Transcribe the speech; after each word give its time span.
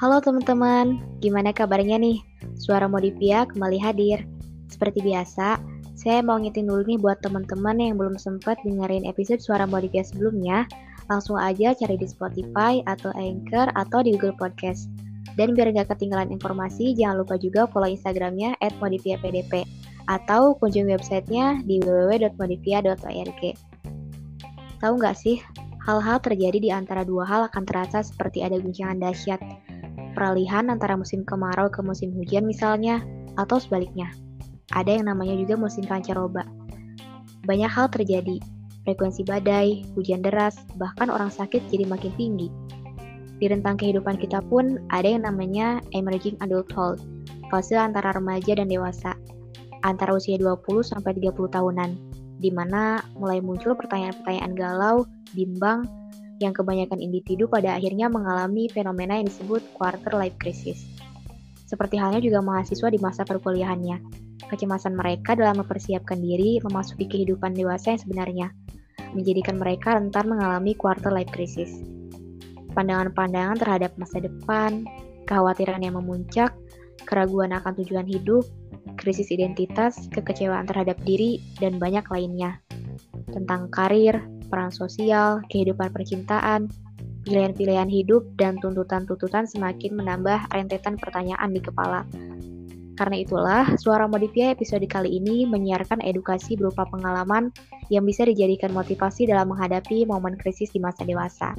Halo 0.00 0.16
teman-teman, 0.24 0.96
gimana 1.20 1.52
kabarnya 1.52 2.00
nih? 2.00 2.24
Suara 2.56 2.88
Modipia 2.88 3.44
kembali 3.44 3.76
hadir. 3.76 4.24
Seperti 4.72 5.04
biasa, 5.04 5.60
saya 5.92 6.24
mau 6.24 6.40
ngitin 6.40 6.64
dulu 6.64 6.88
nih 6.88 6.96
buat 6.96 7.20
teman-teman 7.20 7.76
yang 7.76 8.00
belum 8.00 8.16
sempat 8.16 8.56
dengerin 8.64 9.04
episode 9.04 9.44
Suara 9.44 9.68
Modipia 9.68 10.00
sebelumnya, 10.00 10.64
langsung 11.12 11.36
aja 11.36 11.76
cari 11.76 12.00
di 12.00 12.08
Spotify 12.08 12.80
atau 12.88 13.12
Anchor 13.12 13.68
atau 13.76 14.00
di 14.00 14.16
Google 14.16 14.32
Podcast. 14.40 14.88
Dan 15.36 15.52
biar 15.52 15.76
gak 15.76 15.92
ketinggalan 15.92 16.32
informasi, 16.32 16.96
jangan 16.96 17.20
lupa 17.20 17.36
juga 17.36 17.68
follow 17.68 17.92
Instagramnya 17.92 18.56
modipiapdp 18.80 19.68
atau 20.08 20.56
kunjungi 20.56 20.96
websitenya 20.96 21.60
di 21.68 21.84
www.modipia.org. 21.84 23.69
Tahu 24.80 24.96
nggak 24.96 25.16
sih, 25.16 25.36
hal-hal 25.84 26.18
terjadi 26.24 26.58
di 26.58 26.70
antara 26.72 27.04
dua 27.04 27.28
hal 27.28 27.52
akan 27.52 27.68
terasa 27.68 28.00
seperti 28.00 28.40
ada 28.40 28.56
guncangan 28.56 28.96
dahsyat, 28.96 29.40
peralihan 30.16 30.72
antara 30.72 30.96
musim 30.96 31.20
kemarau 31.24 31.68
ke 31.68 31.84
musim 31.84 32.16
hujan 32.16 32.48
misalnya, 32.48 33.04
atau 33.36 33.60
sebaliknya. 33.60 34.08
Ada 34.72 35.00
yang 35.00 35.12
namanya 35.12 35.36
juga 35.36 35.60
musim 35.60 35.84
pancaroba. 35.84 36.48
Banyak 37.44 37.68
hal 37.68 37.92
terjadi, 37.92 38.40
frekuensi 38.88 39.20
badai, 39.28 39.84
hujan 39.92 40.24
deras, 40.24 40.56
bahkan 40.80 41.12
orang 41.12 41.28
sakit 41.28 41.60
jadi 41.68 41.84
makin 41.84 42.16
tinggi. 42.16 42.48
Di 43.40 43.48
rentang 43.48 43.80
kehidupan 43.80 44.20
kita 44.20 44.44
pun 44.48 44.80
ada 44.92 45.08
yang 45.08 45.24
namanya 45.24 45.80
emerging 45.96 46.36
adulthood, 46.44 47.00
fase 47.48 47.76
antara 47.76 48.12
remaja 48.16 48.56
dan 48.56 48.68
dewasa, 48.68 49.16
antara 49.84 50.16
usia 50.16 50.36
20 50.36 50.84
sampai 50.84 51.16
30 51.16 51.48
tahunan, 51.48 52.09
di 52.40 52.48
mana 52.48 53.04
mulai 53.20 53.44
muncul 53.44 53.76
pertanyaan-pertanyaan 53.76 54.52
galau, 54.56 55.04
bimbang, 55.36 55.84
yang 56.40 56.56
kebanyakan 56.56 56.96
individu 56.98 57.44
pada 57.46 57.76
akhirnya 57.76 58.08
mengalami 58.08 58.66
fenomena 58.72 59.20
yang 59.20 59.28
disebut 59.28 59.60
quarter 59.76 60.16
life 60.16 60.34
crisis. 60.40 60.88
Seperti 61.68 62.00
halnya 62.00 62.18
juga 62.18 62.40
mahasiswa 62.40 62.88
di 62.88 62.98
masa 62.98 63.22
perkuliahannya, 63.28 64.00
kecemasan 64.48 64.96
mereka 64.96 65.36
dalam 65.36 65.62
mempersiapkan 65.62 66.18
diri 66.18 66.58
memasuki 66.64 67.06
kehidupan 67.06 67.54
dewasa 67.54 67.94
yang 67.94 68.00
sebenarnya, 68.02 68.48
menjadikan 69.12 69.60
mereka 69.60 70.00
rentan 70.00 70.26
mengalami 70.26 70.72
quarter 70.74 71.12
life 71.12 71.30
crisis. 71.30 71.70
Pandangan-pandangan 72.74 73.60
terhadap 73.60 73.94
masa 74.00 74.24
depan, 74.24 74.88
kekhawatiran 75.28 75.84
yang 75.84 75.94
memuncak, 76.00 76.56
keraguan 77.04 77.54
akan 77.54 77.76
tujuan 77.84 78.08
hidup, 78.08 78.42
krisis 78.98 79.32
identitas, 79.32 80.08
kekecewaan 80.12 80.68
terhadap 80.68 81.00
diri, 81.04 81.40
dan 81.58 81.80
banyak 81.80 82.04
lainnya. 82.12 82.60
Tentang 83.30 83.70
karir, 83.72 84.20
peran 84.50 84.74
sosial, 84.74 85.40
kehidupan 85.48 85.94
percintaan, 85.94 86.68
pilihan-pilihan 87.24 87.88
hidup, 87.88 88.26
dan 88.36 88.58
tuntutan-tuntutan 88.58 89.46
semakin 89.46 89.96
menambah 89.96 90.50
rentetan 90.50 90.98
pertanyaan 90.98 91.50
di 91.54 91.60
kepala. 91.62 92.04
Karena 93.00 93.16
itulah, 93.16 93.64
Suara 93.80 94.04
Modifia 94.04 94.52
episode 94.52 94.84
kali 94.84 95.16
ini 95.16 95.48
menyiarkan 95.48 96.04
edukasi 96.04 96.52
berupa 96.52 96.84
pengalaman 96.84 97.48
yang 97.88 98.04
bisa 98.04 98.28
dijadikan 98.28 98.76
motivasi 98.76 99.24
dalam 99.24 99.48
menghadapi 99.48 100.04
momen 100.04 100.36
krisis 100.36 100.68
di 100.68 100.84
masa 100.84 101.08
dewasa. 101.08 101.56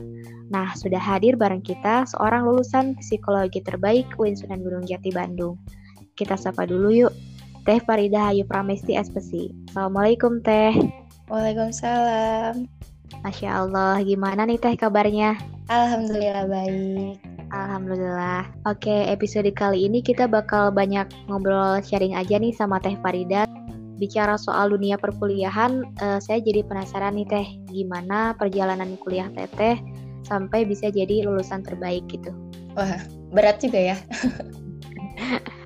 Nah, 0.54 0.78
sudah 0.78 1.02
hadir 1.02 1.42
bareng 1.42 1.66
kita 1.66 2.06
seorang 2.14 2.46
lulusan 2.46 2.94
psikologi 3.02 3.58
terbaik 3.66 4.06
UIN 4.22 4.38
Sunan 4.38 4.62
Gunung 4.62 4.86
Jati 4.86 5.10
Bandung. 5.10 5.58
Kita 6.16 6.36
sapa 6.36 6.68
dulu 6.68 6.92
yuk. 6.92 7.14
Teh 7.62 7.78
Farida 7.86 8.30
Hayu 8.30 8.42
Pramesti 8.50 8.98
SPC. 8.98 9.54
Assalamualaikum 9.70 10.42
Teh. 10.42 10.74
Waalaikumsalam. 11.30 12.66
Masya 13.22 13.50
Allah, 13.68 14.02
gimana 14.02 14.50
nih 14.50 14.58
Teh 14.58 14.74
kabarnya? 14.74 15.38
Alhamdulillah 15.70 16.50
baik. 16.50 17.22
Alhamdulillah. 17.54 18.50
Oke, 18.66 19.06
episode 19.06 19.52
kali 19.54 19.86
ini 19.86 20.02
kita 20.02 20.26
bakal 20.26 20.74
banyak 20.74 21.06
ngobrol 21.30 21.78
sharing 21.86 22.18
aja 22.18 22.42
nih 22.42 22.56
sama 22.56 22.82
Teh 22.82 22.98
Farida. 23.00 23.46
Bicara 24.02 24.42
soal 24.42 24.74
dunia 24.74 24.98
perkuliahan, 24.98 25.86
uh, 26.02 26.18
saya 26.18 26.42
jadi 26.42 26.66
penasaran 26.66 27.14
nih 27.14 27.28
Teh, 27.30 27.48
gimana 27.70 28.34
perjalanan 28.34 28.98
kuliah 29.06 29.30
Teteh 29.30 29.78
sampai 30.26 30.66
bisa 30.66 30.90
jadi 30.90 31.22
lulusan 31.30 31.62
terbaik 31.62 32.10
gitu. 32.10 32.34
Wah, 32.74 32.98
berat 33.30 33.62
juga 33.62 33.94
ya. 33.94 33.98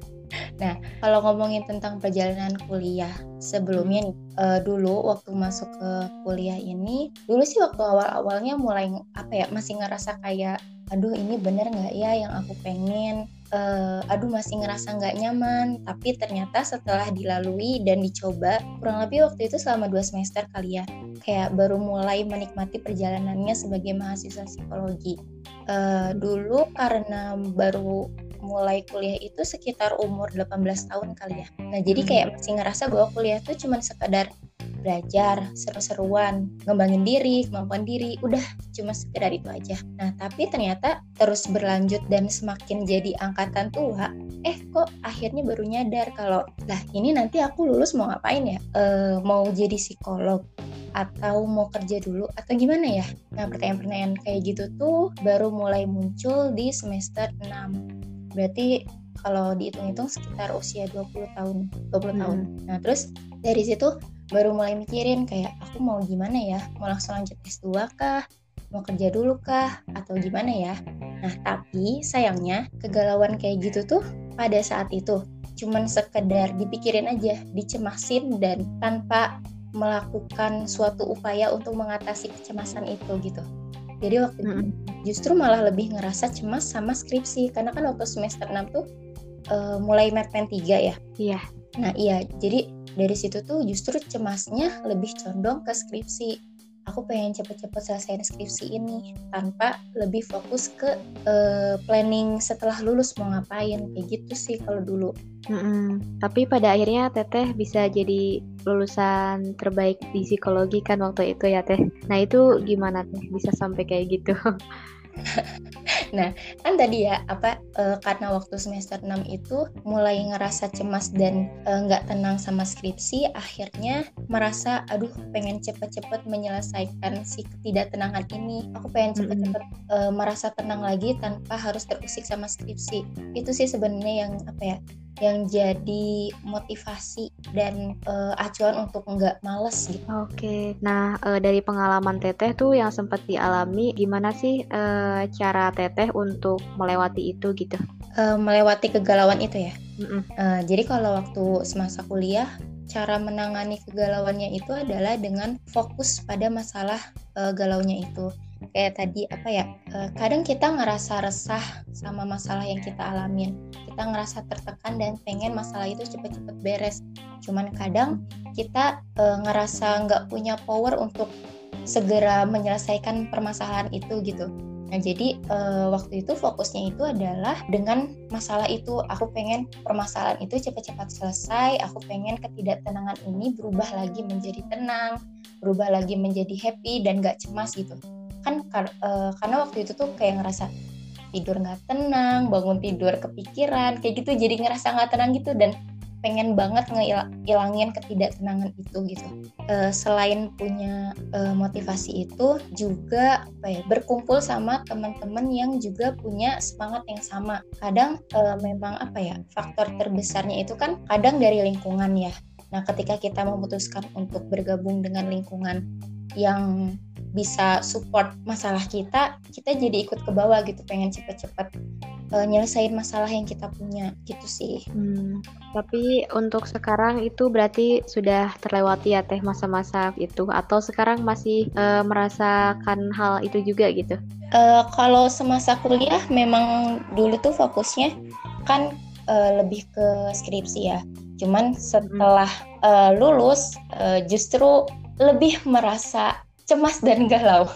Nah, 0.56 0.80
kalau 1.04 1.20
ngomongin 1.20 1.68
tentang 1.68 2.00
perjalanan 2.00 2.56
kuliah 2.68 3.12
sebelumnya 3.44 4.08
nih, 4.08 4.18
uh, 4.40 4.60
dulu 4.64 5.04
waktu 5.12 5.36
masuk 5.36 5.68
ke 5.68 5.92
kuliah 6.24 6.56
ini, 6.56 7.12
dulu 7.28 7.44
sih 7.44 7.60
waktu 7.60 7.82
awal-awalnya 7.84 8.56
mulai 8.56 8.88
apa 9.20 9.34
ya, 9.36 9.46
masih 9.52 9.76
ngerasa 9.84 10.16
kayak, 10.24 10.64
aduh 10.94 11.12
ini 11.12 11.36
bener 11.42 11.68
nggak 11.68 11.96
ya 11.98 12.12
yang 12.16 12.32
aku 12.32 12.56
pengen, 12.64 13.28
uh, 13.52 14.00
aduh 14.08 14.32
masih 14.32 14.64
ngerasa 14.64 14.96
nggak 14.96 15.16
nyaman. 15.20 15.84
Tapi 15.84 16.16
ternyata 16.16 16.64
setelah 16.64 17.12
dilalui 17.12 17.84
dan 17.84 18.00
dicoba, 18.00 18.64
kurang 18.80 19.04
lebih 19.04 19.28
waktu 19.28 19.52
itu 19.52 19.60
selama 19.60 19.92
dua 19.92 20.08
semester 20.08 20.48
kali 20.56 20.80
ya, 20.80 20.88
kayak 21.28 21.52
baru 21.52 21.76
mulai 21.76 22.24
menikmati 22.24 22.80
perjalanannya 22.80 23.52
sebagai 23.52 23.92
mahasiswa 23.92 24.48
psikologi. 24.48 25.20
Uh, 25.66 26.14
dulu 26.16 26.70
karena 26.78 27.34
baru 27.58 28.08
mulai 28.46 28.86
kuliah 28.86 29.18
itu 29.18 29.42
sekitar 29.42 29.98
umur 29.98 30.30
18 30.30 30.54
tahun 30.94 31.18
kali 31.18 31.42
ya. 31.42 31.48
Nah, 31.58 31.82
jadi 31.82 32.02
hmm. 32.06 32.10
kayak 32.10 32.28
masih 32.38 32.54
ngerasa 32.62 32.84
bahwa 32.94 33.08
kuliah 33.12 33.42
itu 33.42 33.66
cuma 33.66 33.82
sekadar 33.82 34.30
belajar, 34.86 35.50
seru-seruan, 35.58 36.46
ngembangin 36.70 37.02
diri, 37.02 37.50
kemampuan 37.50 37.90
diri, 37.90 38.22
udah 38.22 38.42
cuma 38.78 38.94
sekedar 38.94 39.34
itu 39.34 39.50
aja. 39.50 39.82
Nah, 39.98 40.14
tapi 40.14 40.46
ternyata 40.46 41.02
terus 41.18 41.50
berlanjut 41.50 42.06
dan 42.06 42.30
semakin 42.30 42.86
jadi 42.86 43.18
angkatan 43.18 43.74
tua, 43.74 44.14
eh 44.46 44.62
kok 44.70 44.94
akhirnya 45.02 45.42
baru 45.42 45.66
nyadar 45.66 46.14
kalau, 46.14 46.46
lah 46.70 46.82
ini 46.94 47.18
nanti 47.18 47.42
aku 47.42 47.66
lulus 47.66 47.98
mau 47.98 48.14
ngapain 48.14 48.46
ya? 48.46 48.60
E, 48.78 48.84
mau 49.26 49.50
jadi 49.50 49.74
psikolog, 49.74 50.46
atau 50.96 51.44
mau 51.50 51.68
kerja 51.74 51.98
dulu 52.00 52.30
atau 52.38 52.54
gimana 52.54 53.02
ya? 53.02 53.06
Nah, 53.34 53.50
pertanyaan-pertanyaan 53.50 54.16
kayak 54.22 54.40
gitu 54.54 54.64
tuh 54.78 55.10
baru 55.26 55.50
mulai 55.50 55.90
muncul 55.90 56.54
di 56.54 56.70
semester 56.70 57.34
6 57.42 58.15
berarti 58.36 58.84
kalau 59.24 59.56
dihitung-hitung 59.56 60.12
sekitar 60.12 60.52
usia 60.54 60.86
20 60.92 61.34
tahun 61.34 61.58
20 61.90 61.96
hmm. 61.96 62.20
tahun. 62.22 62.40
Nah 62.68 62.78
terus 62.84 63.10
dari 63.42 63.64
situ 63.64 63.98
baru 64.30 64.52
mulai 64.54 64.76
mikirin 64.76 65.26
kayak 65.26 65.56
aku 65.64 65.82
mau 65.82 66.04
gimana 66.04 66.36
ya? 66.36 66.60
Mau 66.78 66.92
langsung 66.92 67.16
lanjut 67.18 67.40
S2 67.48 67.96
kah? 67.96 68.28
Mau 68.70 68.84
kerja 68.84 69.10
dulu 69.10 69.40
kah? 69.40 69.82
Atau 69.96 70.20
gimana 70.20 70.52
ya? 70.52 70.76
Nah 71.24 71.34
tapi 71.42 72.04
sayangnya 72.04 72.68
kegalauan 72.84 73.40
kayak 73.40 73.66
gitu 73.66 73.82
tuh 73.88 74.04
pada 74.36 74.60
saat 74.60 74.92
itu 74.92 75.24
cuman 75.56 75.88
sekedar 75.88 76.52
dipikirin 76.60 77.08
aja 77.08 77.40
dicemasin 77.56 78.44
dan 78.44 78.68
tanpa 78.84 79.40
melakukan 79.76 80.68
suatu 80.68 81.04
upaya 81.12 81.52
untuk 81.52 81.76
mengatasi 81.76 82.32
kecemasan 82.32 82.88
itu 82.88 83.12
gitu 83.24 83.44
jadi 84.04 84.28
waktu 84.28 84.40
itu 84.44 84.62
justru 85.08 85.32
malah 85.38 85.64
lebih 85.68 85.96
ngerasa 85.96 86.34
cemas 86.36 86.68
sama 86.68 86.92
skripsi 86.92 87.54
karena 87.56 87.72
kan 87.72 87.88
waktu 87.88 88.04
semester 88.04 88.48
6 88.48 88.76
tuh 88.76 88.86
uh, 89.52 89.78
mulai 89.80 90.12
Medpen 90.12 90.50
3 90.50 90.66
ya. 90.66 90.96
Iya. 91.16 91.40
Nah, 91.80 91.92
iya. 91.96 92.24
Jadi 92.40 92.72
dari 92.96 93.16
situ 93.16 93.44
tuh 93.44 93.64
justru 93.68 94.00
cemasnya 94.00 94.84
lebih 94.88 95.12
condong 95.20 95.64
ke 95.64 95.72
skripsi 95.76 96.55
aku 96.86 97.06
pengen 97.06 97.34
cepet-cepet 97.34 97.82
selesai 97.82 98.30
skripsi 98.30 98.66
ini 98.78 99.14
tanpa 99.34 99.82
lebih 99.98 100.22
fokus 100.26 100.72
ke 100.78 100.98
uh, 101.26 101.76
planning 101.90 102.38
setelah 102.38 102.78
lulus 102.82 103.18
mau 103.18 103.30
ngapain 103.34 103.90
kayak 103.94 104.06
gitu 104.10 104.34
sih 104.34 104.58
kalau 104.62 104.82
dulu. 104.82 105.10
Mm-hmm. 105.46 106.18
Tapi 106.22 106.50
pada 106.50 106.74
akhirnya 106.74 107.14
Teteh 107.14 107.54
bisa 107.54 107.86
jadi 107.86 108.42
lulusan 108.66 109.54
terbaik 109.62 110.02
di 110.10 110.26
psikologi 110.26 110.82
kan 110.82 111.06
waktu 111.06 111.38
itu 111.38 111.54
ya 111.54 111.62
Teh. 111.62 111.78
Nah 112.10 112.18
itu 112.18 112.62
gimana 112.66 113.06
Teh 113.06 113.22
bisa 113.30 113.54
sampai 113.54 113.86
kayak 113.86 114.06
gitu? 114.10 114.34
nah, 116.18 116.30
kan 116.64 116.74
tadi 116.76 117.08
ya 117.08 117.24
apa 117.32 117.60
e, 117.76 117.84
karena 118.04 118.36
waktu 118.36 118.56
semester 118.60 119.00
6 119.00 119.26
itu 119.28 119.68
mulai 119.88 120.20
ngerasa 120.28 120.72
cemas 120.76 121.12
dan 121.12 121.48
eh, 121.64 121.80
nggak 121.88 122.04
e, 122.06 122.08
tenang 122.12 122.38
sama 122.40 122.68
skripsi, 122.68 123.32
akhirnya 123.34 124.08
merasa 124.28 124.84
aduh 124.92 125.12
pengen 125.32 125.60
cepet-cepet 125.64 126.28
menyelesaikan 126.28 127.24
si 127.24 127.48
ketidaktenangan 127.48 128.28
ini. 128.32 128.70
Aku 128.76 128.92
pengen 128.92 129.16
cepet-cepet 129.24 129.64
e, 129.92 129.98
merasa 130.12 130.52
tenang 130.56 130.84
lagi 130.84 131.16
tanpa 131.20 131.56
harus 131.56 131.88
terusik 131.88 132.28
sama 132.28 132.46
skripsi. 132.50 133.04
Itu 133.34 133.56
sih 133.56 133.68
sebenarnya 133.70 134.28
yang 134.28 134.34
apa 134.48 134.64
ya 134.64 134.78
yang 135.24 135.48
jadi 135.48 136.32
motivasi 136.44 137.32
dan 137.56 137.96
uh, 138.04 138.36
acuan 138.36 138.88
untuk 138.88 139.08
nggak 139.08 139.40
males 139.42 139.88
gitu. 139.88 140.04
Oke, 140.12 140.36
okay. 140.36 140.64
nah 140.84 141.16
uh, 141.24 141.40
dari 141.40 141.64
pengalaman 141.64 142.20
Teteh 142.20 142.52
tuh 142.52 142.76
yang 142.76 142.92
sempat 142.92 143.24
dialami, 143.24 143.96
gimana 143.96 144.36
sih 144.36 144.68
uh, 144.68 145.24
cara 145.32 145.72
Teteh 145.72 146.12
untuk 146.12 146.60
melewati 146.76 147.32
itu 147.32 147.56
gitu? 147.56 147.80
Uh, 148.16 148.36
melewati 148.36 148.92
kegalauan 148.92 149.40
itu 149.40 149.72
ya. 149.72 149.74
Mm 149.96 150.08
-mm. 150.08 150.22
Uh, 150.36 150.62
jadi 150.68 150.84
kalau 150.84 151.16
waktu 151.16 151.64
semasa 151.64 152.04
kuliah 152.04 152.48
cara 152.86 153.18
menangani 153.18 153.82
kegalauannya 153.82 154.54
itu 154.56 154.72
adalah 154.72 155.18
dengan 155.18 155.58
fokus 155.68 156.22
pada 156.22 156.48
masalah 156.54 157.02
uh, 157.36 157.52
galaunya 157.52 158.06
itu 158.06 158.30
kayak 158.72 158.98
tadi 158.98 159.28
apa 159.30 159.50
ya 159.50 159.66
uh, 159.94 160.10
kadang 160.18 160.42
kita 160.42 160.72
ngerasa 160.72 161.22
resah 161.22 161.64
sama 161.92 162.24
masalah 162.24 162.66
yang 162.66 162.82
kita 162.82 163.02
alamin 163.02 163.58
kita 163.74 164.02
ngerasa 164.02 164.46
tertekan 164.50 164.98
dan 164.98 165.18
pengen 165.28 165.54
masalah 165.54 165.86
itu 165.90 166.04
cepet-cepet 166.06 166.56
beres 166.64 167.04
cuman 167.46 167.70
kadang 167.76 168.26
kita 168.58 169.02
uh, 169.20 169.38
ngerasa 169.44 170.08
nggak 170.10 170.32
punya 170.32 170.56
power 170.64 170.96
untuk 170.98 171.30
segera 171.86 172.48
menyelesaikan 172.48 173.30
permasalahan 173.30 173.92
itu 173.94 174.22
gitu 174.26 174.50
Nah, 174.86 175.02
jadi 175.02 175.42
uh, 175.50 175.90
waktu 175.90 176.22
itu 176.22 176.38
fokusnya 176.38 176.94
itu 176.94 177.02
adalah 177.02 177.58
dengan 177.74 178.14
masalah 178.30 178.70
itu. 178.70 179.02
Aku 179.10 179.34
pengen 179.34 179.66
permasalahan 179.82 180.38
itu 180.46 180.62
cepat-cepat 180.62 181.10
selesai. 181.10 181.82
Aku 181.90 181.98
pengen 182.06 182.38
ketidaktenangan 182.38 183.18
ini 183.26 183.58
berubah 183.58 183.90
lagi 183.98 184.22
menjadi 184.22 184.62
tenang, 184.70 185.18
berubah 185.60 185.90
lagi 185.90 186.14
menjadi 186.14 186.54
happy 186.54 187.02
dan 187.02 187.26
gak 187.26 187.42
cemas 187.42 187.74
gitu. 187.74 187.98
Kan 188.46 188.70
kar 188.70 188.94
uh, 189.02 189.34
karena 189.42 189.66
waktu 189.66 189.84
itu 189.84 189.98
tuh 189.98 190.14
kayak 190.16 190.46
ngerasa 190.46 190.70
tidur 191.34 191.60
nggak 191.60 191.82
tenang, 191.90 192.48
bangun 192.48 192.80
tidur 192.80 193.12
kepikiran, 193.18 194.00
kayak 194.00 194.24
gitu. 194.24 194.32
Jadi 194.38 194.62
ngerasa 194.62 194.94
nggak 194.94 195.10
tenang 195.12 195.34
gitu 195.34 195.52
dan 195.58 195.74
pengen 196.26 196.58
banget 196.58 196.90
ngilangin 197.46 197.94
ketidaktenangan 197.94 198.74
itu 198.82 198.98
gitu. 199.14 199.28
Uh, 199.70 199.94
selain 199.94 200.50
punya 200.58 201.14
uh, 201.38 201.54
motivasi 201.54 202.26
itu 202.26 202.58
juga 202.74 203.46
apa 203.46 203.68
ya 203.70 203.82
berkumpul 203.86 204.42
sama 204.42 204.82
teman-teman 204.90 205.46
yang 205.54 205.78
juga 205.78 206.18
punya 206.18 206.58
semangat 206.58 207.06
yang 207.06 207.22
sama. 207.22 207.62
Kadang 207.78 208.18
uh, 208.34 208.58
memang 208.58 208.98
apa 208.98 209.22
ya 209.22 209.36
faktor 209.54 209.86
terbesarnya 210.02 210.66
itu 210.66 210.74
kan 210.74 210.98
kadang 211.06 211.38
dari 211.38 211.62
lingkungan 211.62 212.18
ya. 212.18 212.34
Nah, 212.74 212.82
ketika 212.82 213.22
kita 213.22 213.46
memutuskan 213.46 214.10
untuk 214.18 214.50
bergabung 214.50 215.06
dengan 215.06 215.30
lingkungan 215.30 215.86
yang 216.34 216.98
bisa 217.36 217.84
support 217.84 218.32
masalah 218.48 218.82
kita, 218.88 219.38
kita 219.52 219.76
jadi 219.76 220.08
ikut 220.08 220.24
ke 220.24 220.32
bawah 220.32 220.64
gitu, 220.64 220.80
pengen 220.88 221.12
cepet-cepet 221.12 221.68
uh, 222.32 222.46
nyelesain 222.48 222.96
masalah 222.96 223.28
yang 223.28 223.44
kita 223.44 223.68
punya 223.76 224.16
gitu 224.24 224.48
sih. 224.48 224.88
Hmm, 224.88 225.44
tapi 225.76 226.24
untuk 226.32 226.64
sekarang 226.64 227.20
itu 227.20 227.52
berarti 227.52 228.00
sudah 228.08 228.56
terlewati 228.64 229.20
ya 229.20 229.22
teh 229.22 229.44
masa-masa 229.44 230.16
itu, 230.16 230.48
atau 230.48 230.80
sekarang 230.80 231.28
masih 231.28 231.68
uh, 231.76 232.08
merasakan 232.08 233.12
hal 233.12 233.44
itu 233.44 233.60
juga 233.68 233.92
gitu? 233.92 234.16
Uh, 234.56 234.88
kalau 234.96 235.28
semasa 235.28 235.76
kuliah 235.84 236.24
memang 236.32 237.04
dulu 237.20 237.36
tuh 237.44 237.52
fokusnya 237.52 238.16
kan 238.64 238.96
uh, 239.28 239.60
lebih 239.60 239.84
ke 239.92 240.08
skripsi 240.32 240.88
ya. 240.88 241.04
Cuman 241.36 241.76
setelah 241.76 242.48
uh, 242.80 243.12
lulus 243.12 243.76
uh, 244.00 244.24
justru 244.24 244.88
lebih 245.22 245.64
merasa 245.64 246.44
cemas 246.66 247.00
dan 247.00 247.30
galau. 247.30 247.70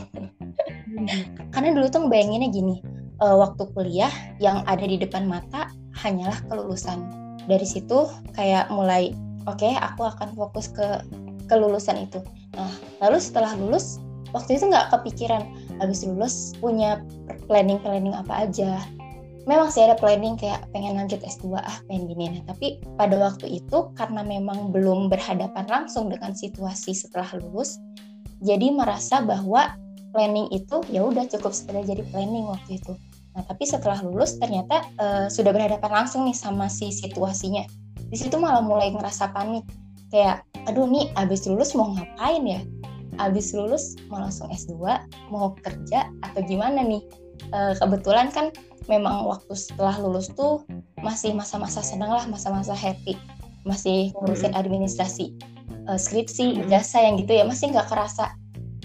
Karena 1.54 1.70
dulu 1.72 1.88
tuh 1.88 2.06
ngebayanginnya 2.06 2.50
gini, 2.52 2.76
uh, 3.24 3.38
waktu 3.40 3.64
kuliah 3.72 4.12
yang 4.42 4.66
ada 4.66 4.84
di 4.84 5.00
depan 5.00 5.30
mata 5.30 5.72
hanyalah 6.00 6.40
kelulusan. 6.50 7.06
Dari 7.48 7.66
situ 7.66 8.10
kayak 8.36 8.70
mulai, 8.74 9.16
oke 9.48 9.62
okay, 9.62 9.74
aku 9.80 10.06
akan 10.06 10.36
fokus 10.36 10.70
ke 10.70 11.02
kelulusan 11.50 12.06
itu. 12.06 12.22
Nah, 12.54 12.70
lalu 13.02 13.18
setelah 13.18 13.58
lulus, 13.58 13.98
waktu 14.36 14.60
itu 14.60 14.70
nggak 14.70 14.94
kepikiran 14.94 15.44
habis 15.82 16.06
lulus 16.06 16.54
punya 16.60 17.02
planning-planning 17.50 18.14
apa 18.14 18.46
aja. 18.46 18.84
Memang 19.48 19.72
sih 19.72 19.86
ada 19.86 19.96
planning 19.96 20.36
kayak 20.36 20.68
pengen 20.76 21.00
lanjut 21.00 21.24
S2 21.24 21.60
ah 21.60 21.78
pengen 21.88 22.12
gini 22.12 22.26
nah 22.36 22.54
tapi 22.54 22.84
pada 23.00 23.16
waktu 23.16 23.64
itu 23.64 23.92
karena 23.96 24.22
memang 24.26 24.76
belum 24.76 25.08
berhadapan 25.08 25.66
langsung 25.70 26.12
dengan 26.12 26.36
situasi 26.36 26.92
setelah 26.92 27.28
lulus 27.40 27.80
jadi 28.40 28.72
merasa 28.72 29.20
bahwa 29.24 29.76
planning 30.16 30.48
itu 30.52 30.82
ya 30.90 31.06
udah 31.06 31.28
cukup 31.30 31.52
sekedar 31.52 31.86
jadi 31.86 32.04
planning 32.10 32.48
waktu 32.48 32.80
itu. 32.80 32.96
Nah, 33.38 33.46
tapi 33.46 33.64
setelah 33.68 34.00
lulus 34.02 34.40
ternyata 34.42 34.88
uh, 34.98 35.28
sudah 35.30 35.54
berhadapan 35.54 36.04
langsung 36.04 36.26
nih 36.26 36.36
sama 36.36 36.72
si 36.72 36.90
situasinya. 36.90 37.64
Di 38.10 38.18
situ 38.18 38.36
malah 38.42 38.64
mulai 38.64 38.90
ngerasa 38.96 39.30
panik. 39.36 39.68
Kayak, 40.10 40.42
aduh 40.66 40.90
nih 40.90 41.14
abis 41.14 41.46
lulus 41.46 41.78
mau 41.78 41.94
ngapain 41.94 42.42
ya? 42.42 42.62
Abis 43.22 43.54
lulus 43.54 43.94
mau 44.10 44.18
langsung 44.18 44.50
S2, 44.50 44.74
mau 45.30 45.54
kerja 45.62 46.10
atau 46.26 46.42
gimana 46.42 46.82
nih? 46.82 47.04
Uh, 47.50 47.74
kebetulan 47.80 48.30
kan 48.30 48.54
memang 48.92 49.26
waktu 49.26 49.54
setelah 49.58 49.96
lulus 49.98 50.30
tuh 50.34 50.66
masih 51.00 51.34
masa-masa 51.34 51.82
senang 51.82 52.12
lah, 52.12 52.26
masa-masa 52.28 52.76
happy. 52.76 53.18
Masih 53.68 54.16
ngurusin 54.20 54.56
hmm. 54.56 54.62
administrasi 54.62 55.36
uh, 55.90 56.00
skripsi, 56.00 56.68
jasa 56.70 57.04
yang 57.04 57.20
gitu 57.20 57.36
ya 57.36 57.44
masih 57.44 57.74
nggak 57.74 57.90
kerasa 57.90 58.32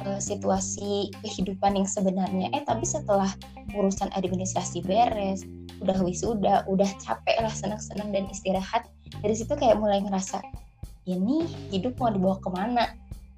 uh, 0.06 0.20
situasi 0.20 1.12
kehidupan 1.22 1.76
yang 1.78 1.88
sebenarnya. 1.88 2.50
Eh 2.56 2.62
tapi 2.64 2.88
setelah 2.88 3.30
urusan 3.74 4.10
administrasi 4.16 4.82
beres, 4.82 5.44
udah 5.82 5.98
wisuda, 6.02 6.64
udah 6.70 6.88
capek 7.02 7.36
lah 7.42 7.52
senang-senang 7.52 8.10
dan 8.14 8.24
istirahat, 8.30 8.86
dari 9.20 9.34
situ 9.34 9.52
kayak 9.54 9.78
mulai 9.78 10.00
ngerasa 10.02 10.40
ini 11.04 11.44
hidup 11.68 12.00
mau 12.00 12.08
dibawa 12.08 12.36
ke 12.40 12.48
mana? 12.48 12.84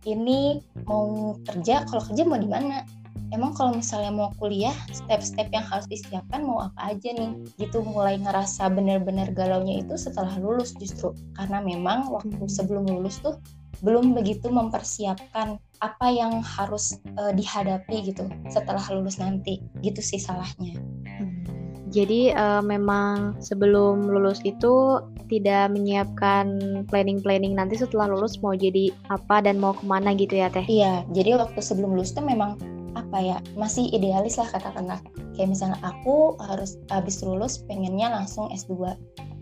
Ini 0.06 0.62
mau 0.86 1.34
kerja, 1.42 1.82
kalau 1.90 2.02
kerja 2.06 2.22
mau 2.22 2.38
di 2.38 2.46
mana? 2.46 2.86
Emang 3.32 3.52
kalau 3.56 3.74
misalnya 3.74 4.12
mau 4.12 4.30
kuliah 4.40 4.74
step-step 4.92 5.48
yang 5.52 5.64
harus 5.66 5.86
disiapkan 5.88 6.44
mau 6.44 6.68
apa 6.68 6.96
aja 6.96 7.12
nih 7.12 7.32
gitu 7.60 7.82
mulai 7.82 8.20
ngerasa 8.20 8.70
bener-bener 8.72 9.30
galaunya 9.34 9.82
itu 9.82 9.94
setelah 9.98 10.32
lulus 10.38 10.76
justru 10.78 11.12
karena 11.36 11.62
memang 11.62 12.08
waktu 12.12 12.36
hmm. 12.36 12.50
sebelum 12.50 12.84
lulus 12.86 13.18
tuh 13.20 13.38
belum 13.84 14.16
begitu 14.16 14.48
mempersiapkan 14.48 15.60
apa 15.84 16.06
yang 16.08 16.40
harus 16.40 16.96
uh, 17.20 17.32
dihadapi 17.36 18.08
gitu 18.08 18.24
setelah 18.48 18.80
lulus 18.88 19.20
nanti 19.20 19.60
gitu 19.84 20.00
sih 20.00 20.16
salahnya. 20.16 20.80
Hmm. 21.04 21.44
Jadi 21.92 22.34
uh, 22.34 22.64
memang 22.64 23.38
sebelum 23.38 24.10
lulus 24.10 24.42
itu 24.42 25.00
tidak 25.30 25.70
menyiapkan 25.70 26.58
planning-planning 26.90 27.54
nanti 27.54 27.78
setelah 27.78 28.10
lulus 28.10 28.42
mau 28.42 28.58
jadi 28.58 28.90
apa 29.06 29.42
dan 29.42 29.62
mau 29.62 29.74
ke 29.74 29.84
mana 29.86 30.14
gitu 30.18 30.34
ya 30.34 30.50
teh? 30.50 30.66
Iya, 30.66 31.06
jadi 31.14 31.38
waktu 31.38 31.60
sebelum 31.62 31.94
lulus 31.94 32.10
tuh 32.10 32.26
memang 32.26 32.58
apa 32.96 33.18
ya 33.20 33.36
masih 33.54 33.92
idealis 33.92 34.40
lah 34.40 34.48
katakanlah. 34.48 34.98
Kayak 35.36 35.52
misalnya 35.52 35.78
aku 35.84 36.34
harus 36.40 36.80
habis 36.88 37.20
lulus 37.20 37.60
pengennya 37.68 38.08
langsung 38.08 38.48
S2 38.48 38.96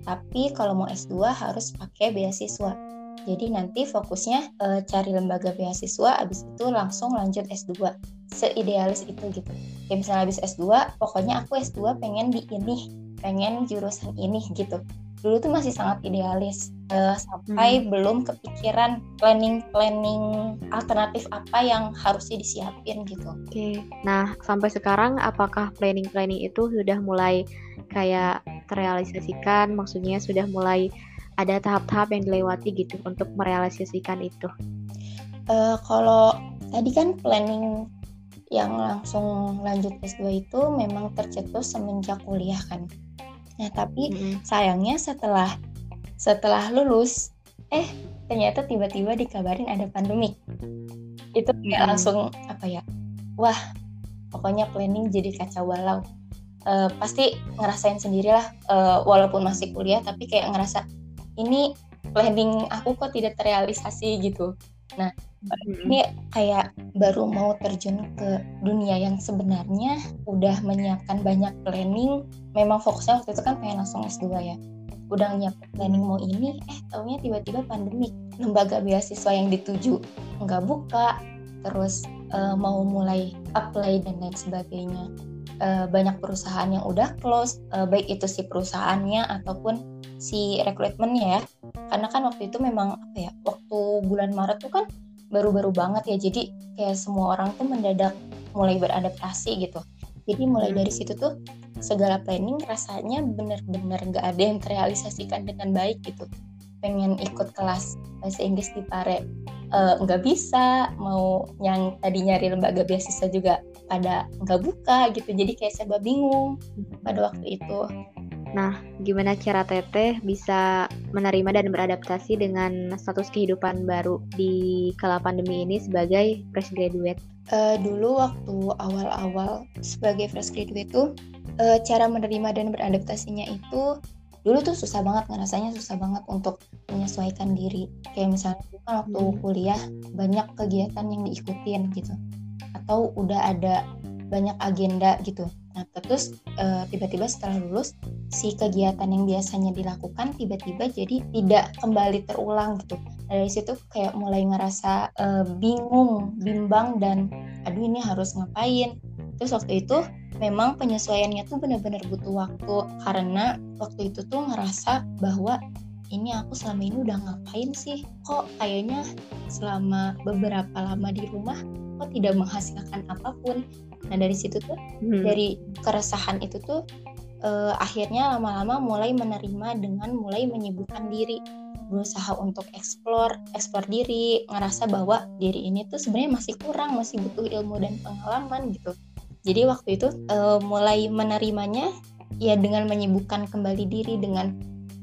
tapi 0.05 0.53
kalau 0.53 0.77
mau 0.77 0.89
S2 0.89 1.33
harus 1.33 1.73
pakai 1.75 2.13
beasiswa. 2.13 2.77
Jadi 3.25 3.57
nanti 3.57 3.89
fokusnya 3.89 4.53
e, 4.61 4.67
cari 4.85 5.17
lembaga 5.17 5.57
beasiswa 5.57 6.21
habis 6.21 6.45
itu 6.45 6.69
langsung 6.69 7.17
lanjut 7.17 7.49
S2 7.49 7.97
seidealis 8.29 9.09
itu 9.09 9.25
gitu. 9.33 9.53
Kayak 9.89 9.99
misalnya 10.05 10.23
habis 10.29 10.39
S2 10.45 10.69
pokoknya 11.01 11.41
aku 11.41 11.57
S2 11.57 11.97
pengen 12.05 12.29
di 12.29 12.45
ini 12.53 12.93
pengen 13.25 13.65
jurusan 13.65 14.13
ini 14.21 14.45
gitu 14.53 14.85
dulu 15.25 15.41
tuh 15.41 15.49
masih 15.57 15.73
sangat 15.73 16.05
idealis 16.05 16.69
uh, 16.93 17.17
sampai 17.17 17.81
hmm. 17.81 17.89
belum 17.89 18.29
kepikiran 18.29 19.01
planning-planning 19.17 20.61
alternatif 20.69 21.25
apa 21.33 21.65
yang 21.65 21.97
harusnya 21.97 22.37
disiapin 22.37 23.09
gitu. 23.09 23.25
Oke. 23.33 23.49
Okay. 23.49 23.75
Nah, 24.05 24.37
sampai 24.45 24.69
sekarang 24.69 25.17
apakah 25.17 25.73
planning-planning 25.81 26.45
itu 26.45 26.69
sudah 26.69 27.01
mulai 27.01 27.49
kayak 27.89 28.45
terrealisasikan? 28.69 29.73
Maksudnya 29.73 30.21
sudah 30.21 30.45
mulai 30.45 30.93
ada 31.41 31.57
tahap-tahap 31.57 32.13
yang 32.13 32.29
dilewati 32.29 32.77
gitu 32.77 33.01
untuk 33.09 33.33
merealisasikan 33.33 34.21
itu? 34.21 34.53
Uh, 35.49 35.81
kalau 35.89 36.37
tadi 36.69 36.93
kan 36.93 37.17
planning 37.17 37.89
yang 38.53 38.77
langsung 38.77 39.57
lanjut 39.65 39.97
S2 40.05 40.45
itu 40.45 40.61
memang 40.69 41.17
tercetus 41.17 41.73
semenjak 41.73 42.21
kuliah 42.29 42.61
kan. 42.69 42.85
Nah, 43.61 43.71
tapi 43.71 44.11
mm-hmm. 44.11 44.35
sayangnya 44.43 44.99
setelah 44.99 45.51
setelah 46.19 46.71
lulus, 46.75 47.31
eh 47.71 47.87
ternyata 48.27 48.65
tiba-tiba 48.65 49.15
dikabarin 49.15 49.71
ada 49.71 49.87
pandemi. 49.91 50.35
Itu 51.35 51.51
kayak 51.51 51.63
mm-hmm. 51.63 51.89
langsung 51.91 52.31
apa 52.51 52.67
ya? 52.67 52.83
Wah, 53.39 53.57
pokoknya 54.35 54.71
planning 54.75 55.11
jadi 55.11 55.35
kacau 55.39 55.71
balau. 55.71 56.03
Uh, 56.65 56.89
pasti 56.97 57.37
ngerasain 57.61 58.01
sendirilah 58.01 58.49
uh, 58.73 59.05
walaupun 59.05 59.45
masih 59.45 59.77
kuliah 59.77 60.01
tapi 60.01 60.25
kayak 60.25 60.49
ngerasa 60.49 60.89
ini 61.37 61.77
planning 62.17 62.65
aku 62.73 62.97
kok 62.97 63.13
tidak 63.13 63.37
terrealisasi 63.37 64.17
gitu. 64.25 64.57
Nah, 64.95 65.11
hmm. 65.11 65.89
ini 65.89 66.05
kayak 66.31 66.71
baru 66.95 67.27
mau 67.27 67.57
terjun 67.59 68.13
ke 68.15 68.41
dunia 68.63 69.01
yang 69.01 69.17
sebenarnya 69.19 69.99
udah 70.29 70.61
menyiapkan 70.63 71.25
banyak 71.25 71.53
planning. 71.65 72.25
Memang 72.53 72.79
fokusnya 72.85 73.23
waktu 73.23 73.35
itu 73.35 73.43
kan 73.43 73.59
pengen 73.59 73.83
langsung 73.83 74.05
S2 74.05 74.29
ya. 74.39 74.57
Udah 75.13 75.37
nyiapin 75.37 75.69
planning 75.77 76.05
mau 76.05 76.21
ini 76.21 76.61
eh 76.69 76.79
taunya 76.93 77.19
tiba-tiba 77.21 77.65
pandemi. 77.67 78.13
Lembaga 78.39 78.83
beasiswa 78.83 79.31
yang 79.31 79.49
dituju 79.51 80.03
nggak 80.43 80.63
buka 80.67 81.19
terus 81.65 82.05
uh, 82.37 82.53
mau 82.55 82.85
mulai 82.85 83.33
apply 83.57 84.05
dan 84.05 84.21
lain 84.21 84.37
sebagainya. 84.37 85.11
Uh, 85.63 85.87
banyak 85.87 86.19
perusahaan 86.19 86.67
yang 86.67 86.83
udah 86.83 87.15
close 87.23 87.63
uh, 87.71 87.87
baik 87.87 88.11
itu 88.11 88.27
si 88.27 88.43
perusahaannya 88.43 89.23
ataupun 89.23 89.94
si 90.19 90.61
rekrutmennya 90.63 91.39
ya. 91.39 91.41
Karena 91.91 92.07
kan 92.11 92.27
waktu 92.27 92.49
itu 92.51 92.59
memang 92.63 92.99
apa 92.99 93.17
ya 93.19 93.31
waktu 93.45 93.79
bulan 94.07 94.31
Maret 94.35 94.59
tuh 94.63 94.73
kan 94.73 94.85
baru-baru 95.31 95.75
banget 95.75 96.05
ya. 96.11 96.17
Jadi 96.31 96.51
kayak 96.79 96.97
semua 96.99 97.39
orang 97.39 97.55
tuh 97.59 97.67
mendadak 97.67 98.15
mulai 98.55 98.79
beradaptasi 98.79 99.67
gitu. 99.67 99.83
Jadi 100.25 100.43
mulai 100.49 100.73
dari 100.73 100.89
hmm. 100.89 100.99
situ 100.99 101.13
tuh 101.19 101.37
segala 101.85 102.23
planning 102.23 102.57
rasanya 102.65 103.21
bener-bener 103.21 104.01
gak 104.15 104.25
ada 104.25 104.43
yang 104.43 104.59
terrealisasikan 104.63 105.45
dengan 105.45 105.75
baik 105.75 106.01
gitu. 106.07 106.25
Pengen 106.81 107.17
ikut 107.21 107.53
kelas 107.57 107.97
bahasa 108.21 108.41
Inggris 108.45 108.73
di 108.73 108.85
Pare 108.85 109.25
eh, 109.73 109.95
nggak 110.01 110.21
uh, 110.21 110.25
bisa. 110.25 110.93
Mau 111.01 111.49
yang 111.61 111.97
tadi 112.01 112.25
nyari 112.25 112.53
lembaga 112.53 112.85
beasiswa 112.85 113.29
juga 113.29 113.61
pada 113.89 114.29
nggak 114.45 114.61
buka 114.65 115.13
gitu. 115.13 115.33
Jadi 115.33 115.53
kayak 115.57 115.75
serba 115.77 116.01
bingung 116.01 116.61
pada 117.05 117.33
waktu 117.33 117.61
itu 117.61 117.79
Nah, 118.55 118.79
gimana 119.03 119.35
cara 119.35 119.67
Teteh 119.67 120.23
bisa 120.23 120.87
menerima 121.11 121.59
dan 121.59 121.75
beradaptasi 121.75 122.39
dengan 122.39 122.95
status 122.95 123.27
kehidupan 123.35 123.83
baru 123.83 124.23
di 124.39 124.95
kala 125.03 125.19
pandemi 125.19 125.67
ini 125.67 125.83
sebagai 125.83 126.39
fresh 126.55 126.71
graduate? 126.71 127.19
Uh, 127.51 127.77
dulu 127.83 128.23
waktu 128.23 128.57
awal-awal 128.79 129.67
sebagai 129.83 130.31
fresh 130.31 130.55
graduate 130.55 130.87
itu 130.87 131.03
uh, 131.59 131.83
cara 131.83 132.07
menerima 132.07 132.55
dan 132.55 132.71
beradaptasinya 132.71 133.51
itu 133.51 133.99
dulu 134.45 134.61
tuh 134.61 134.77
susah 134.77 135.01
banget 135.01 135.25
ngerasanya 135.33 135.73
susah 135.73 135.97
banget 135.97 136.23
untuk 136.29 136.61
menyesuaikan 136.93 137.57
diri 137.57 137.89
kayak 138.13 138.37
misalnya 138.37 138.61
kan 138.85 139.03
waktu 139.03 139.21
hmm. 139.25 139.37
kuliah 139.41 139.81
banyak 140.13 140.47
kegiatan 140.61 141.07
yang 141.09 141.23
diikutin 141.25 141.83
gitu 141.97 142.13
atau 142.77 143.09
udah 143.17 143.57
ada 143.57 143.89
banyak 144.29 144.53
agenda 144.61 145.17
gitu 145.25 145.49
Nah, 145.75 145.83
terus 145.99 146.39
uh, 146.63 146.87
tiba-tiba 146.87 147.27
setelah 147.27 147.59
lulus 147.59 147.99
si 148.31 148.55
kegiatan 148.55 149.11
yang 149.11 149.27
biasanya 149.27 149.75
dilakukan 149.75 150.31
tiba-tiba 150.39 150.87
jadi 150.87 151.23
tidak 151.35 151.75
kembali 151.83 152.23
terulang 152.31 152.79
gitu. 152.87 152.95
Dari 153.27 153.51
situ 153.51 153.75
kayak 153.91 154.15
mulai 154.15 154.47
ngerasa 154.47 155.11
uh, 155.19 155.45
bingung, 155.59 156.39
bimbang 156.39 157.03
dan 157.03 157.27
aduh 157.67 157.83
ini 157.83 157.99
harus 157.99 158.39
ngapain. 158.39 159.03
Terus 159.43 159.51
waktu 159.51 159.83
itu 159.83 160.07
memang 160.39 160.79
penyesuaiannya 160.79 161.47
tuh 161.51 161.59
benar-benar 161.59 162.03
butuh 162.07 162.47
waktu 162.47 162.77
karena 163.03 163.59
waktu 163.83 164.15
itu 164.15 164.23
tuh 164.31 164.47
ngerasa 164.47 165.03
bahwa 165.19 165.59
ini 166.15 166.31
aku 166.35 166.55
selama 166.55 166.83
ini 166.87 166.97
udah 167.03 167.19
ngapain 167.19 167.71
sih 167.75 168.07
kok 168.27 168.47
kayaknya 168.63 169.03
selama 169.51 170.15
beberapa 170.23 170.75
lama 170.75 171.09
di 171.11 171.27
rumah 171.31 171.59
kok 171.99 172.11
tidak 172.15 172.35
menghasilkan 172.39 173.03
apa 173.11 173.31
pun 173.43 173.67
Nah 174.11 174.17
dari 174.17 174.37
situ 174.37 174.61
tuh 174.61 174.77
hmm. 174.77 175.23
dari 175.25 175.57
keresahan 175.81 176.41
itu 176.45 176.61
tuh 176.63 176.85
uh, 177.45 177.73
akhirnya 177.79 178.37
lama-lama 178.37 178.81
mulai 178.81 179.13
menerima 179.13 179.79
dengan 179.79 180.11
mulai 180.17 180.49
menyibukkan 180.49 181.13
diri. 181.13 181.39
Berusaha 181.85 182.41
untuk 182.41 182.65
eksplor 182.73 183.37
eksplor 183.53 183.85
diri 183.93 184.49
ngerasa 184.49 184.89
bahwa 184.89 185.29
diri 185.37 185.69
ini 185.69 185.85
tuh 185.93 186.01
sebenarnya 186.01 186.41
masih 186.41 186.55
kurang 186.65 186.97
masih 186.97 187.21
butuh 187.21 187.45
ilmu 187.45 187.77
dan 187.77 188.01
pengalaman 188.01 188.73
gitu. 188.73 188.97
Jadi 189.45 189.69
waktu 189.69 190.01
itu 190.01 190.09
uh, 190.33 190.57
mulai 190.65 191.13
menerimanya 191.13 191.93
ya 192.41 192.57
dengan 192.57 192.89
menyibukkan 192.89 193.53
kembali 193.53 193.85
diri 193.85 194.17
dengan 194.17 194.57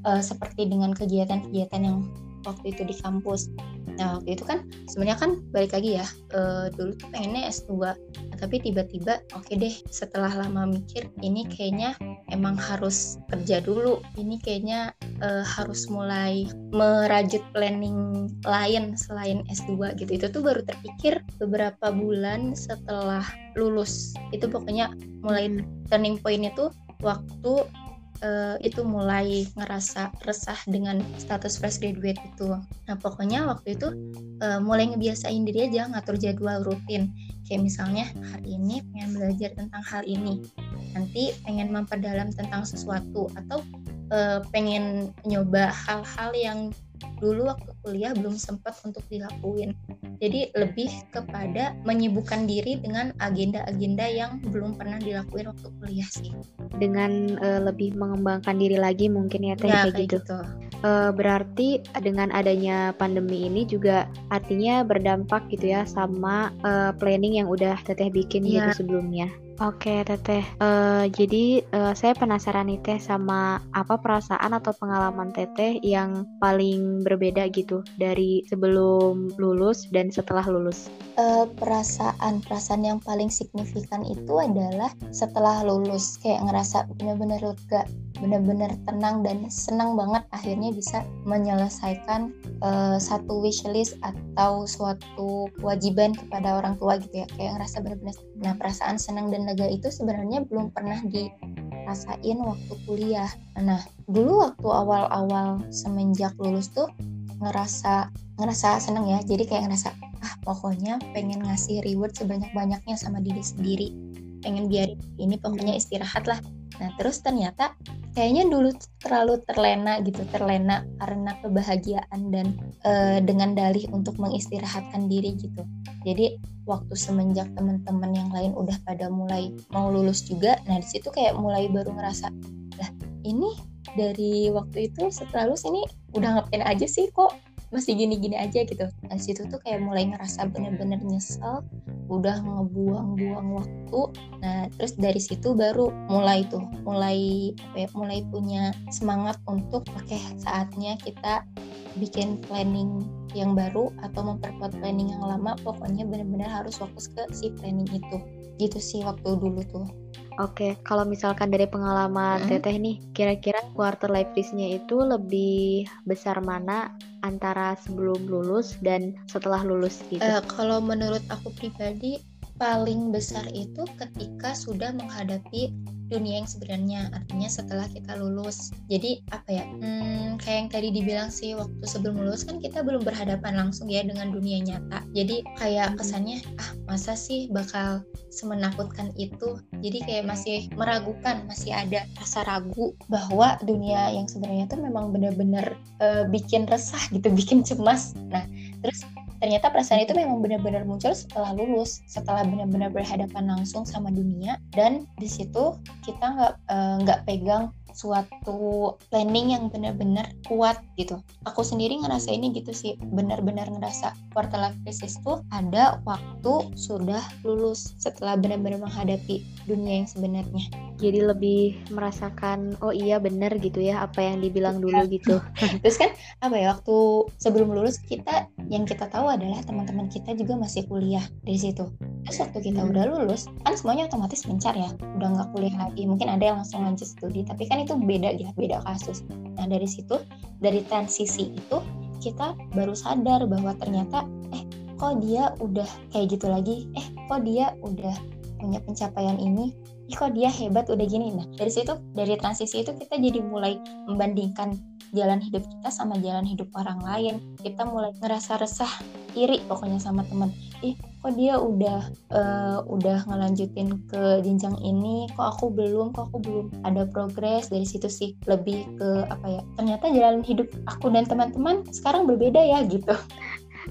uh, 0.10 0.20
seperti 0.20 0.65
dengan 0.65 0.91
kegiatan-kegiatan 0.98 1.81
yang 1.86 2.10
waktu 2.46 2.74
itu 2.74 2.81
di 2.81 2.96
kampus. 2.98 3.53
Nah 4.01 4.17
waktu 4.17 4.34
itu 4.34 4.43
kan 4.46 4.65
sebenarnya 4.89 5.17
kan 5.22 5.31
balik 5.53 5.77
lagi 5.77 6.01
ya 6.01 6.05
uh, 6.34 6.74
dulu 6.74 6.98
tuh 6.98 7.08
pengennya 7.13 7.53
S2 7.53 7.72
nah, 7.77 8.31
tapi 8.41 8.57
tiba-tiba 8.57 9.21
oke 9.38 9.45
okay 9.45 9.55
deh 9.55 9.75
setelah 9.93 10.33
lama 10.33 10.65
mikir 10.65 11.05
ini 11.21 11.45
kayaknya 11.45 11.93
emang 12.33 12.57
harus 12.57 13.21
kerja 13.29 13.62
dulu. 13.62 14.01
Ini 14.17 14.41
kayaknya 14.41 14.95
uh, 15.21 15.45
harus 15.45 15.86
mulai 15.91 16.50
merajut 16.74 17.43
planning 17.53 18.31
lain 18.41 18.98
selain 18.98 19.45
S2 19.51 19.93
gitu. 20.01 20.12
Itu 20.17 20.27
tuh 20.33 20.41
baru 20.41 20.65
terpikir 20.65 21.21
beberapa 21.38 21.93
bulan 21.93 22.57
setelah 22.57 23.24
lulus. 23.53 24.15
Itu 24.33 24.50
pokoknya 24.50 24.95
mulai 25.21 25.62
turning 25.91 26.17
point 26.17 26.48
itu 26.48 26.74
waktu 27.05 27.53
uh, 28.22 28.56
itu 28.62 28.82
mulai 28.86 29.46
ngerasa 29.58 30.13
resah 30.25 30.58
dengan 30.70 31.01
status 31.18 31.58
fresh 31.58 31.82
graduate 31.82 32.22
itu. 32.22 32.58
Nah 32.88 32.96
pokoknya 32.98 33.46
waktu 33.50 33.75
itu 33.78 33.94
uh, 34.42 34.60
mulai 34.62 34.90
ngebiasain 34.90 35.44
diri 35.46 35.70
aja 35.70 35.90
ngatur 35.92 36.18
jadwal 36.18 36.63
rutin. 36.63 37.12
Kayak 37.46 37.68
misalnya 37.68 38.06
hari 38.32 38.56
ini 38.56 38.80
pengen 38.94 39.12
belajar 39.18 39.51
tentang 39.58 39.84
hal 39.84 40.08
ini, 40.08 40.40
nanti 40.96 41.36
pengen 41.44 41.74
memperdalam 41.75 42.32
tentang 42.32 42.63
sesuatu 42.63 43.28
atau 43.36 43.60
uh, 44.13 44.40
pengen 44.56 45.12
nyoba 45.28 45.68
hal-hal 45.74 46.32
yang 46.32 46.60
dulu 47.22 47.48
waktu 47.48 47.72
kuliah 47.86 48.12
belum 48.18 48.36
sempat 48.36 48.82
untuk 48.84 49.06
dilakuin. 49.08 49.78
Jadi 50.18 50.51
lebih 50.58 50.90
kepada 51.13 51.78
menyibukkan 51.86 52.50
diri 52.50 52.82
dengan 52.82 53.13
agenda-agenda 53.22 54.06
yang 54.10 54.42
belum 54.50 54.75
pernah 54.75 54.98
dilakuin 54.98 55.54
waktu 55.54 55.68
kuliah 55.80 56.10
sih. 56.10 56.34
Dengan 56.82 57.38
uh, 57.38 57.62
lebih 57.62 57.94
mengembangkan 57.94 58.58
diri 58.58 58.82
lagi 58.82 59.08
mungkin 59.08 59.46
ya 59.46 59.56
teh 59.56 59.70
ya, 59.70 59.88
kayak, 59.88 60.10
gitu. 60.10 60.18
gitu. 60.20 60.40
Uh, 60.82 61.13
berarti 61.13 61.86
dengan 62.01 62.34
adanya 62.34 62.90
pandemi 62.98 63.46
ini 63.46 63.70
juga 63.70 64.10
artinya 64.34 64.82
berdampak 64.82 65.46
gitu 65.54 65.70
ya 65.78 65.86
sama 65.86 66.50
uh, 66.66 66.90
planning 66.98 67.38
yang 67.38 67.48
udah 67.48 67.78
teteh 67.86 68.10
bikin 68.10 68.44
ya. 68.50 68.74
gitu 68.74 68.84
sebelumnya. 68.84 69.30
Oke, 69.62 70.01
Teteh. 70.01 70.41
Uh, 70.58 71.06
jadi 71.13 71.62
uh, 71.70 71.94
saya 71.94 72.18
penasaran 72.18 72.65
nih 72.65 72.82
Teh 72.82 72.98
sama 72.98 73.62
apa 73.70 74.01
perasaan 74.01 74.58
atau 74.58 74.74
pengalaman 74.74 75.30
Teteh 75.30 75.77
yang 75.86 76.25
paling 76.41 77.06
berbeda 77.06 77.46
gitu 77.53 77.86
dari 77.94 78.41
sebelum 78.50 79.38
lulus 79.38 79.86
dan 79.94 80.10
setelah 80.10 80.50
lulus. 80.50 80.89
Uh, 81.22 81.46
perasaan 81.54 82.42
perasaan 82.42 82.82
yang 82.82 82.98
paling 82.98 83.30
signifikan 83.30 84.01
itu 84.10 84.42
adalah 84.42 84.90
setelah 85.13 85.62
lulus 85.62 86.18
kayak 86.18 86.42
ngerasa 86.50 86.90
benar-benar 86.98 87.46
lega 87.46 87.86
benar-benar 88.18 88.74
tenang 88.90 89.22
dan 89.22 89.46
senang 89.54 89.94
banget 89.94 90.25
akhirnya 90.34 90.74
bisa 90.74 91.06
menyelesaikan 91.30 92.34
uh, 92.66 92.98
satu 92.98 93.38
wishlist 93.38 94.01
atau 94.01 94.66
suatu 94.66 95.46
kewajiban 95.62 96.18
kepada 96.18 96.58
orang 96.58 96.74
tua 96.82 96.98
gitu 96.98 97.22
ya. 97.22 97.30
Kayak 97.38 97.51
ngerasa 97.62 97.78
benar-benar 97.86 98.18
nah 98.42 98.54
perasaan 98.58 98.98
senang 98.98 99.30
dan 99.30 99.46
lega 99.46 99.70
itu 99.70 99.94
sebenarnya 99.94 100.42
belum 100.50 100.74
pernah 100.74 101.06
dirasain 101.06 102.38
waktu 102.42 102.74
kuliah. 102.90 103.30
Nah 103.62 103.86
dulu 104.10 104.42
waktu 104.50 104.66
awal-awal 104.66 105.62
semenjak 105.70 106.34
lulus 106.42 106.74
tuh 106.74 106.90
ngerasa 107.38 108.10
ngerasa 108.42 108.82
seneng 108.82 109.06
ya. 109.06 109.22
Jadi 109.22 109.46
kayak 109.46 109.70
ngerasa 109.70 110.11
ah 110.22 110.34
pokoknya 110.46 111.01
pengen 111.13 111.42
ngasih 111.42 111.82
reward 111.86 112.13
sebanyak-banyaknya 112.13 112.96
sama 112.98 113.20
diri 113.22 113.42
sendiri 113.42 113.90
pengen 114.42 114.70
biarin 114.70 114.98
ini 115.22 115.38
pokoknya 115.38 115.78
istirahat 115.78 116.25
lah 116.25 116.42
Nah, 116.82 116.90
terus 116.98 117.22
ternyata 117.22 117.78
kayaknya 118.18 118.50
dulu 118.50 118.74
terlalu 118.98 119.38
terlena 119.46 120.01
gitu, 120.01 120.25
terlena 120.34 120.82
karena 120.98 121.38
kebahagiaan 121.38 122.34
dan 122.34 122.58
e, 122.82 123.22
dengan 123.22 123.54
dalih 123.54 123.86
untuk 123.94 124.18
mengistirahatkan 124.18 125.06
diri 125.06 125.38
gitu. 125.38 125.62
Jadi 126.01 126.42
waktu 126.66 126.94
semenjak 126.98 127.54
teman-teman 127.54 128.12
yang 128.18 128.30
lain 128.34 128.58
udah 128.58 128.74
pada 128.82 129.13
mulai 129.13 129.54
mau 129.70 129.94
lulus 129.94 130.25
juga, 130.25 130.58
nah 130.66 130.82
di 130.82 130.88
situ 130.90 131.13
kayak 131.13 131.38
mulai 131.38 131.70
baru 131.70 131.94
ngerasa, 131.94 132.34
lah 132.82 132.90
ini 133.22 133.54
dari 133.94 134.50
waktu 134.50 134.90
itu 134.90 135.13
setelah 135.13 135.54
lulus 135.54 135.70
ini 135.70 135.86
udah 136.18 136.42
ngapain 136.42 136.66
aja 136.66 136.90
sih 136.90 137.13
kok 137.13 137.38
masih 137.70 137.94
gini-gini 137.94 138.42
aja 138.42 138.66
gitu. 138.66 138.90
Nah 139.12 139.20
situ 139.20 139.44
tuh 139.51 139.60
kayak 139.60 139.84
mulai 139.84 140.08
ngerasa 140.08 140.48
bener-bener 140.48 141.03
nyesel 141.03 141.60
udah 142.08 142.39
ngebuang-buang 142.39 143.48
waktu. 143.60 144.01
Nah 144.39 144.72
terus 144.80 144.96
dari 144.96 145.20
situ 145.20 145.51
baru 145.51 145.91
mulai 146.08 146.48
tuh 146.48 146.63
mulai 146.88 147.51
ya, 147.75 147.91
mulai 147.91 148.24
punya 148.32 148.72
semangat 148.88 149.36
untuk 149.51 149.84
oke 149.91 150.08
okay, 150.08 150.24
saatnya 150.39 150.96
kita 151.03 151.44
bikin 152.00 152.39
planning 152.48 153.03
yang 153.36 153.51
baru 153.51 153.91
atau 154.00 154.32
memperkuat 154.32 154.72
planning 154.80 155.12
yang 155.12 155.27
lama. 155.27 155.60
Pokoknya 155.60 156.08
benar-benar 156.08 156.63
harus 156.63 156.80
fokus 156.80 157.12
ke 157.12 157.27
si 157.36 157.51
planning 157.60 157.91
itu. 157.91 158.18
Gitu 158.56 158.80
sih 158.80 159.03
waktu 159.03 159.27
dulu 159.36 159.60
tuh. 159.68 159.88
Oke, 160.39 160.80
kalau 160.88 161.03
misalkan 161.03 161.51
dari 161.51 161.68
pengalaman 161.68 162.48
hmm. 162.48 162.48
Teteh 162.48 162.80
nih, 162.80 163.03
kira-kira 163.12 163.60
quarter 163.75 164.08
life 164.08 164.32
risk-nya 164.32 164.80
itu 164.80 165.03
lebih 165.03 165.91
besar 166.08 166.39
mana 166.39 166.96
antara 167.22 167.78
sebelum 167.82 168.25
lulus 168.25 168.78
dan 168.82 169.18
setelah 169.30 169.62
lulus 169.62 170.01
gitu? 170.10 170.22
Uh, 170.22 170.42
kalau 170.50 170.82
menurut 170.82 171.22
aku 171.30 171.54
pribadi, 171.58 172.22
paling 172.62 173.10
besar 173.10 173.46
itu 173.58 173.86
ketika 173.98 174.54
sudah 174.54 174.94
menghadapi 174.94 175.74
dunia 176.12 176.44
yang 176.44 176.50
sebenarnya 176.50 177.08
artinya 177.15 177.48
setelah 177.48 177.88
kita 177.88 178.20
lulus. 178.20 178.75
Jadi 178.91 179.24
apa 179.32 179.50
ya 179.50 179.63
hmm, 179.63 180.38
kayak 180.44 180.58
yang 180.60 180.70
tadi 180.70 180.88
dibilang 180.91 181.30
sih 181.32 181.56
waktu 181.56 181.82
sebelum 181.88 182.20
lulus 182.20 182.44
kan 182.44 182.60
kita 182.60 182.84
belum 182.84 183.08
berhadapan 183.08 183.56
langsung 183.56 183.88
ya 183.88 184.03
dengan 184.03 184.36
dunia 184.36 184.60
nyata. 184.60 185.08
Jadi 185.15 185.48
kayak 185.56 185.96
kesannya 185.96 186.44
ah 186.60 186.72
masa 186.86 187.15
sih 187.15 187.48
bakal 187.50 188.03
semenakutkan 188.27 189.15
itu? 189.15 189.58
Jadi 189.80 190.03
kayak 190.03 190.27
masih 190.27 190.68
meragukan 190.75 191.48
masih 191.48 191.72
ada 191.72 192.03
rasa 192.20 192.44
ragu 192.44 192.91
bahwa 193.08 193.56
dunia 193.63 194.12
yang 194.12 194.27
sebenarnya 194.27 194.68
tuh 194.68 194.84
memang 194.84 195.15
benar-benar 195.15 195.80
uh, 196.03 196.27
bikin 196.27 196.68
resah 196.68 197.01
gitu 197.15 197.32
bikin 197.39 197.63
cemas. 197.63 198.12
Nah 198.27 198.44
terus 198.84 199.08
ternyata 199.41 199.74
perasaan 199.74 200.05
itu 200.05 200.13
memang 200.13 200.39
benar-benar 200.39 200.86
muncul 200.86 201.12
setelah 201.12 201.51
lulus 201.57 202.05
setelah 202.05 202.45
benar-benar 202.45 202.93
berhadapan 202.93 203.50
langsung 203.50 203.83
sama 203.83 204.13
dunia 204.13 204.62
dan 204.71 205.10
di 205.17 205.25
situ 205.25 205.75
kita 206.05 206.21
nggak 206.21 206.53
eh, 206.69 206.95
nggak 207.01 207.19
uh, 207.19 207.25
pegang 207.25 207.63
suatu 207.93 208.95
planning 209.12 209.53
yang 209.55 209.63
benar-benar 209.69 210.31
kuat 210.48 210.79
gitu. 210.95 211.19
Aku 211.48 211.62
sendiri 211.62 212.00
ngerasa 212.00 212.31
ini 212.31 212.51
gitu 212.55 212.71
sih, 212.71 212.95
benar-benar 213.00 213.67
ngerasa 213.69 214.15
quarter 214.31 214.60
life 214.60 214.77
crisis 214.83 215.19
tuh 215.21 215.43
ada 215.51 216.00
waktu 216.07 216.71
sudah 216.75 217.21
lulus 217.43 217.93
setelah 218.00 218.39
benar-benar 218.39 218.81
menghadapi 218.81 219.43
dunia 219.67 220.03
yang 220.03 220.10
sebenarnya. 220.10 220.65
Jadi 221.01 221.19
lebih 221.25 221.62
merasakan 221.89 222.77
oh 222.86 222.93
iya 222.93 223.17
benar 223.17 223.57
gitu 223.57 223.81
ya 223.81 224.05
apa 224.05 224.21
yang 224.21 224.39
dibilang 224.39 224.79
dulu 224.79 225.01
iya. 225.05 225.12
gitu. 225.12 225.36
Terus 225.83 225.98
kan 226.00 226.12
apa 226.41 226.55
ya 226.57 226.77
waktu 226.77 226.98
sebelum 227.41 227.74
lulus 227.74 228.00
kita 228.01 228.50
yang 228.68 228.84
kita 228.86 229.08
tahu 229.10 229.32
adalah 229.32 229.63
teman-teman 229.65 230.12
kita 230.12 230.36
juga 230.38 230.60
masih 230.60 230.86
kuliah 230.86 231.24
di 231.41 231.58
situ. 231.58 231.89
Terus 232.27 232.38
waktu 232.38 232.60
kita 232.72 232.82
hmm. 232.86 232.91
udah 232.94 233.03
lulus 233.10 233.50
kan 233.65 233.74
semuanya 233.74 234.12
otomatis 234.12 234.46
mencar 234.46 234.77
ya, 234.77 234.91
udah 235.18 235.27
nggak 235.34 235.50
kuliah 235.56 235.75
lagi. 235.80 236.03
Mungkin 236.06 236.27
ada 236.30 236.44
yang 236.53 236.58
langsung 236.62 236.86
lanjut 236.86 237.08
studi, 237.10 237.41
tapi 237.48 237.65
kan 237.65 237.82
itu 237.82 237.98
beda 237.98 238.36
ya, 238.38 238.53
beda 238.53 238.84
kasus. 238.86 239.25
Nah 239.32 239.65
dari 239.65 239.88
situ 239.89 240.22
dari 240.62 240.86
transisi 240.86 241.56
itu 241.56 241.77
kita 242.22 242.53
baru 242.77 242.94
sadar 242.94 243.50
bahwa 243.50 243.74
ternyata 243.82 244.30
eh 244.53 244.63
kok 245.00 245.18
dia 245.25 245.56
udah 245.58 245.89
kayak 246.13 246.38
gitu 246.38 246.46
lagi, 246.46 246.75
eh 246.94 247.06
kok 247.25 247.41
dia 247.41 247.74
udah 247.82 248.13
punya 248.62 248.77
pencapaian 248.86 249.41
ini, 249.41 249.74
ih 250.06 250.15
kok 250.15 250.38
dia 250.38 250.53
hebat 250.53 250.86
udah 250.86 251.08
gini. 251.10 251.34
Nah 251.34 251.50
dari 251.58 251.74
situ 251.74 251.98
dari 252.13 252.38
transisi 252.38 252.86
itu 252.86 252.94
kita 252.94 253.18
jadi 253.18 253.41
mulai 253.41 253.82
membandingkan 254.06 254.77
jalan 255.12 255.39
hidup 255.44 255.63
kita 255.68 255.89
sama 255.91 256.18
jalan 256.20 256.44
hidup 256.48 256.72
orang 256.75 257.00
lain. 257.03 257.36
Kita 257.60 257.84
mulai 257.88 258.15
ngerasa 258.18 258.60
resah 258.60 258.91
iri 259.36 259.63
pokoknya 259.68 260.00
sama 260.00 260.27
teman. 260.27 260.51
Ih 260.84 260.96
kok 261.22 261.38
dia 261.38 261.62
udah 261.62 262.10
uh, 262.34 262.80
udah 262.89 263.24
ngelanjutin 263.30 264.01
ke 264.10 264.41
jenjang 264.41 264.75
ini? 264.82 265.30
Kok 265.38 265.48
aku 265.58 265.65
belum? 265.72 266.15
Kok 266.15 266.24
aku 266.32 266.38
belum? 266.41 266.65
Ada 266.88 267.08
progres 267.12 267.70
dari 267.70 267.86
situ 267.86 268.10
sih. 268.10 268.34
Lebih 268.48 268.98
ke 268.98 269.10
apa 269.30 269.48
ya 269.48 269.62
ternyata 269.77 270.10
jalan 270.12 270.41
hidup 270.41 270.68
aku 270.89 271.13
dan 271.13 271.27
teman-teman 271.27 271.86
sekarang 271.94 272.25
berbeda 272.25 272.60
ya 272.60 272.82
gitu. 272.88 273.13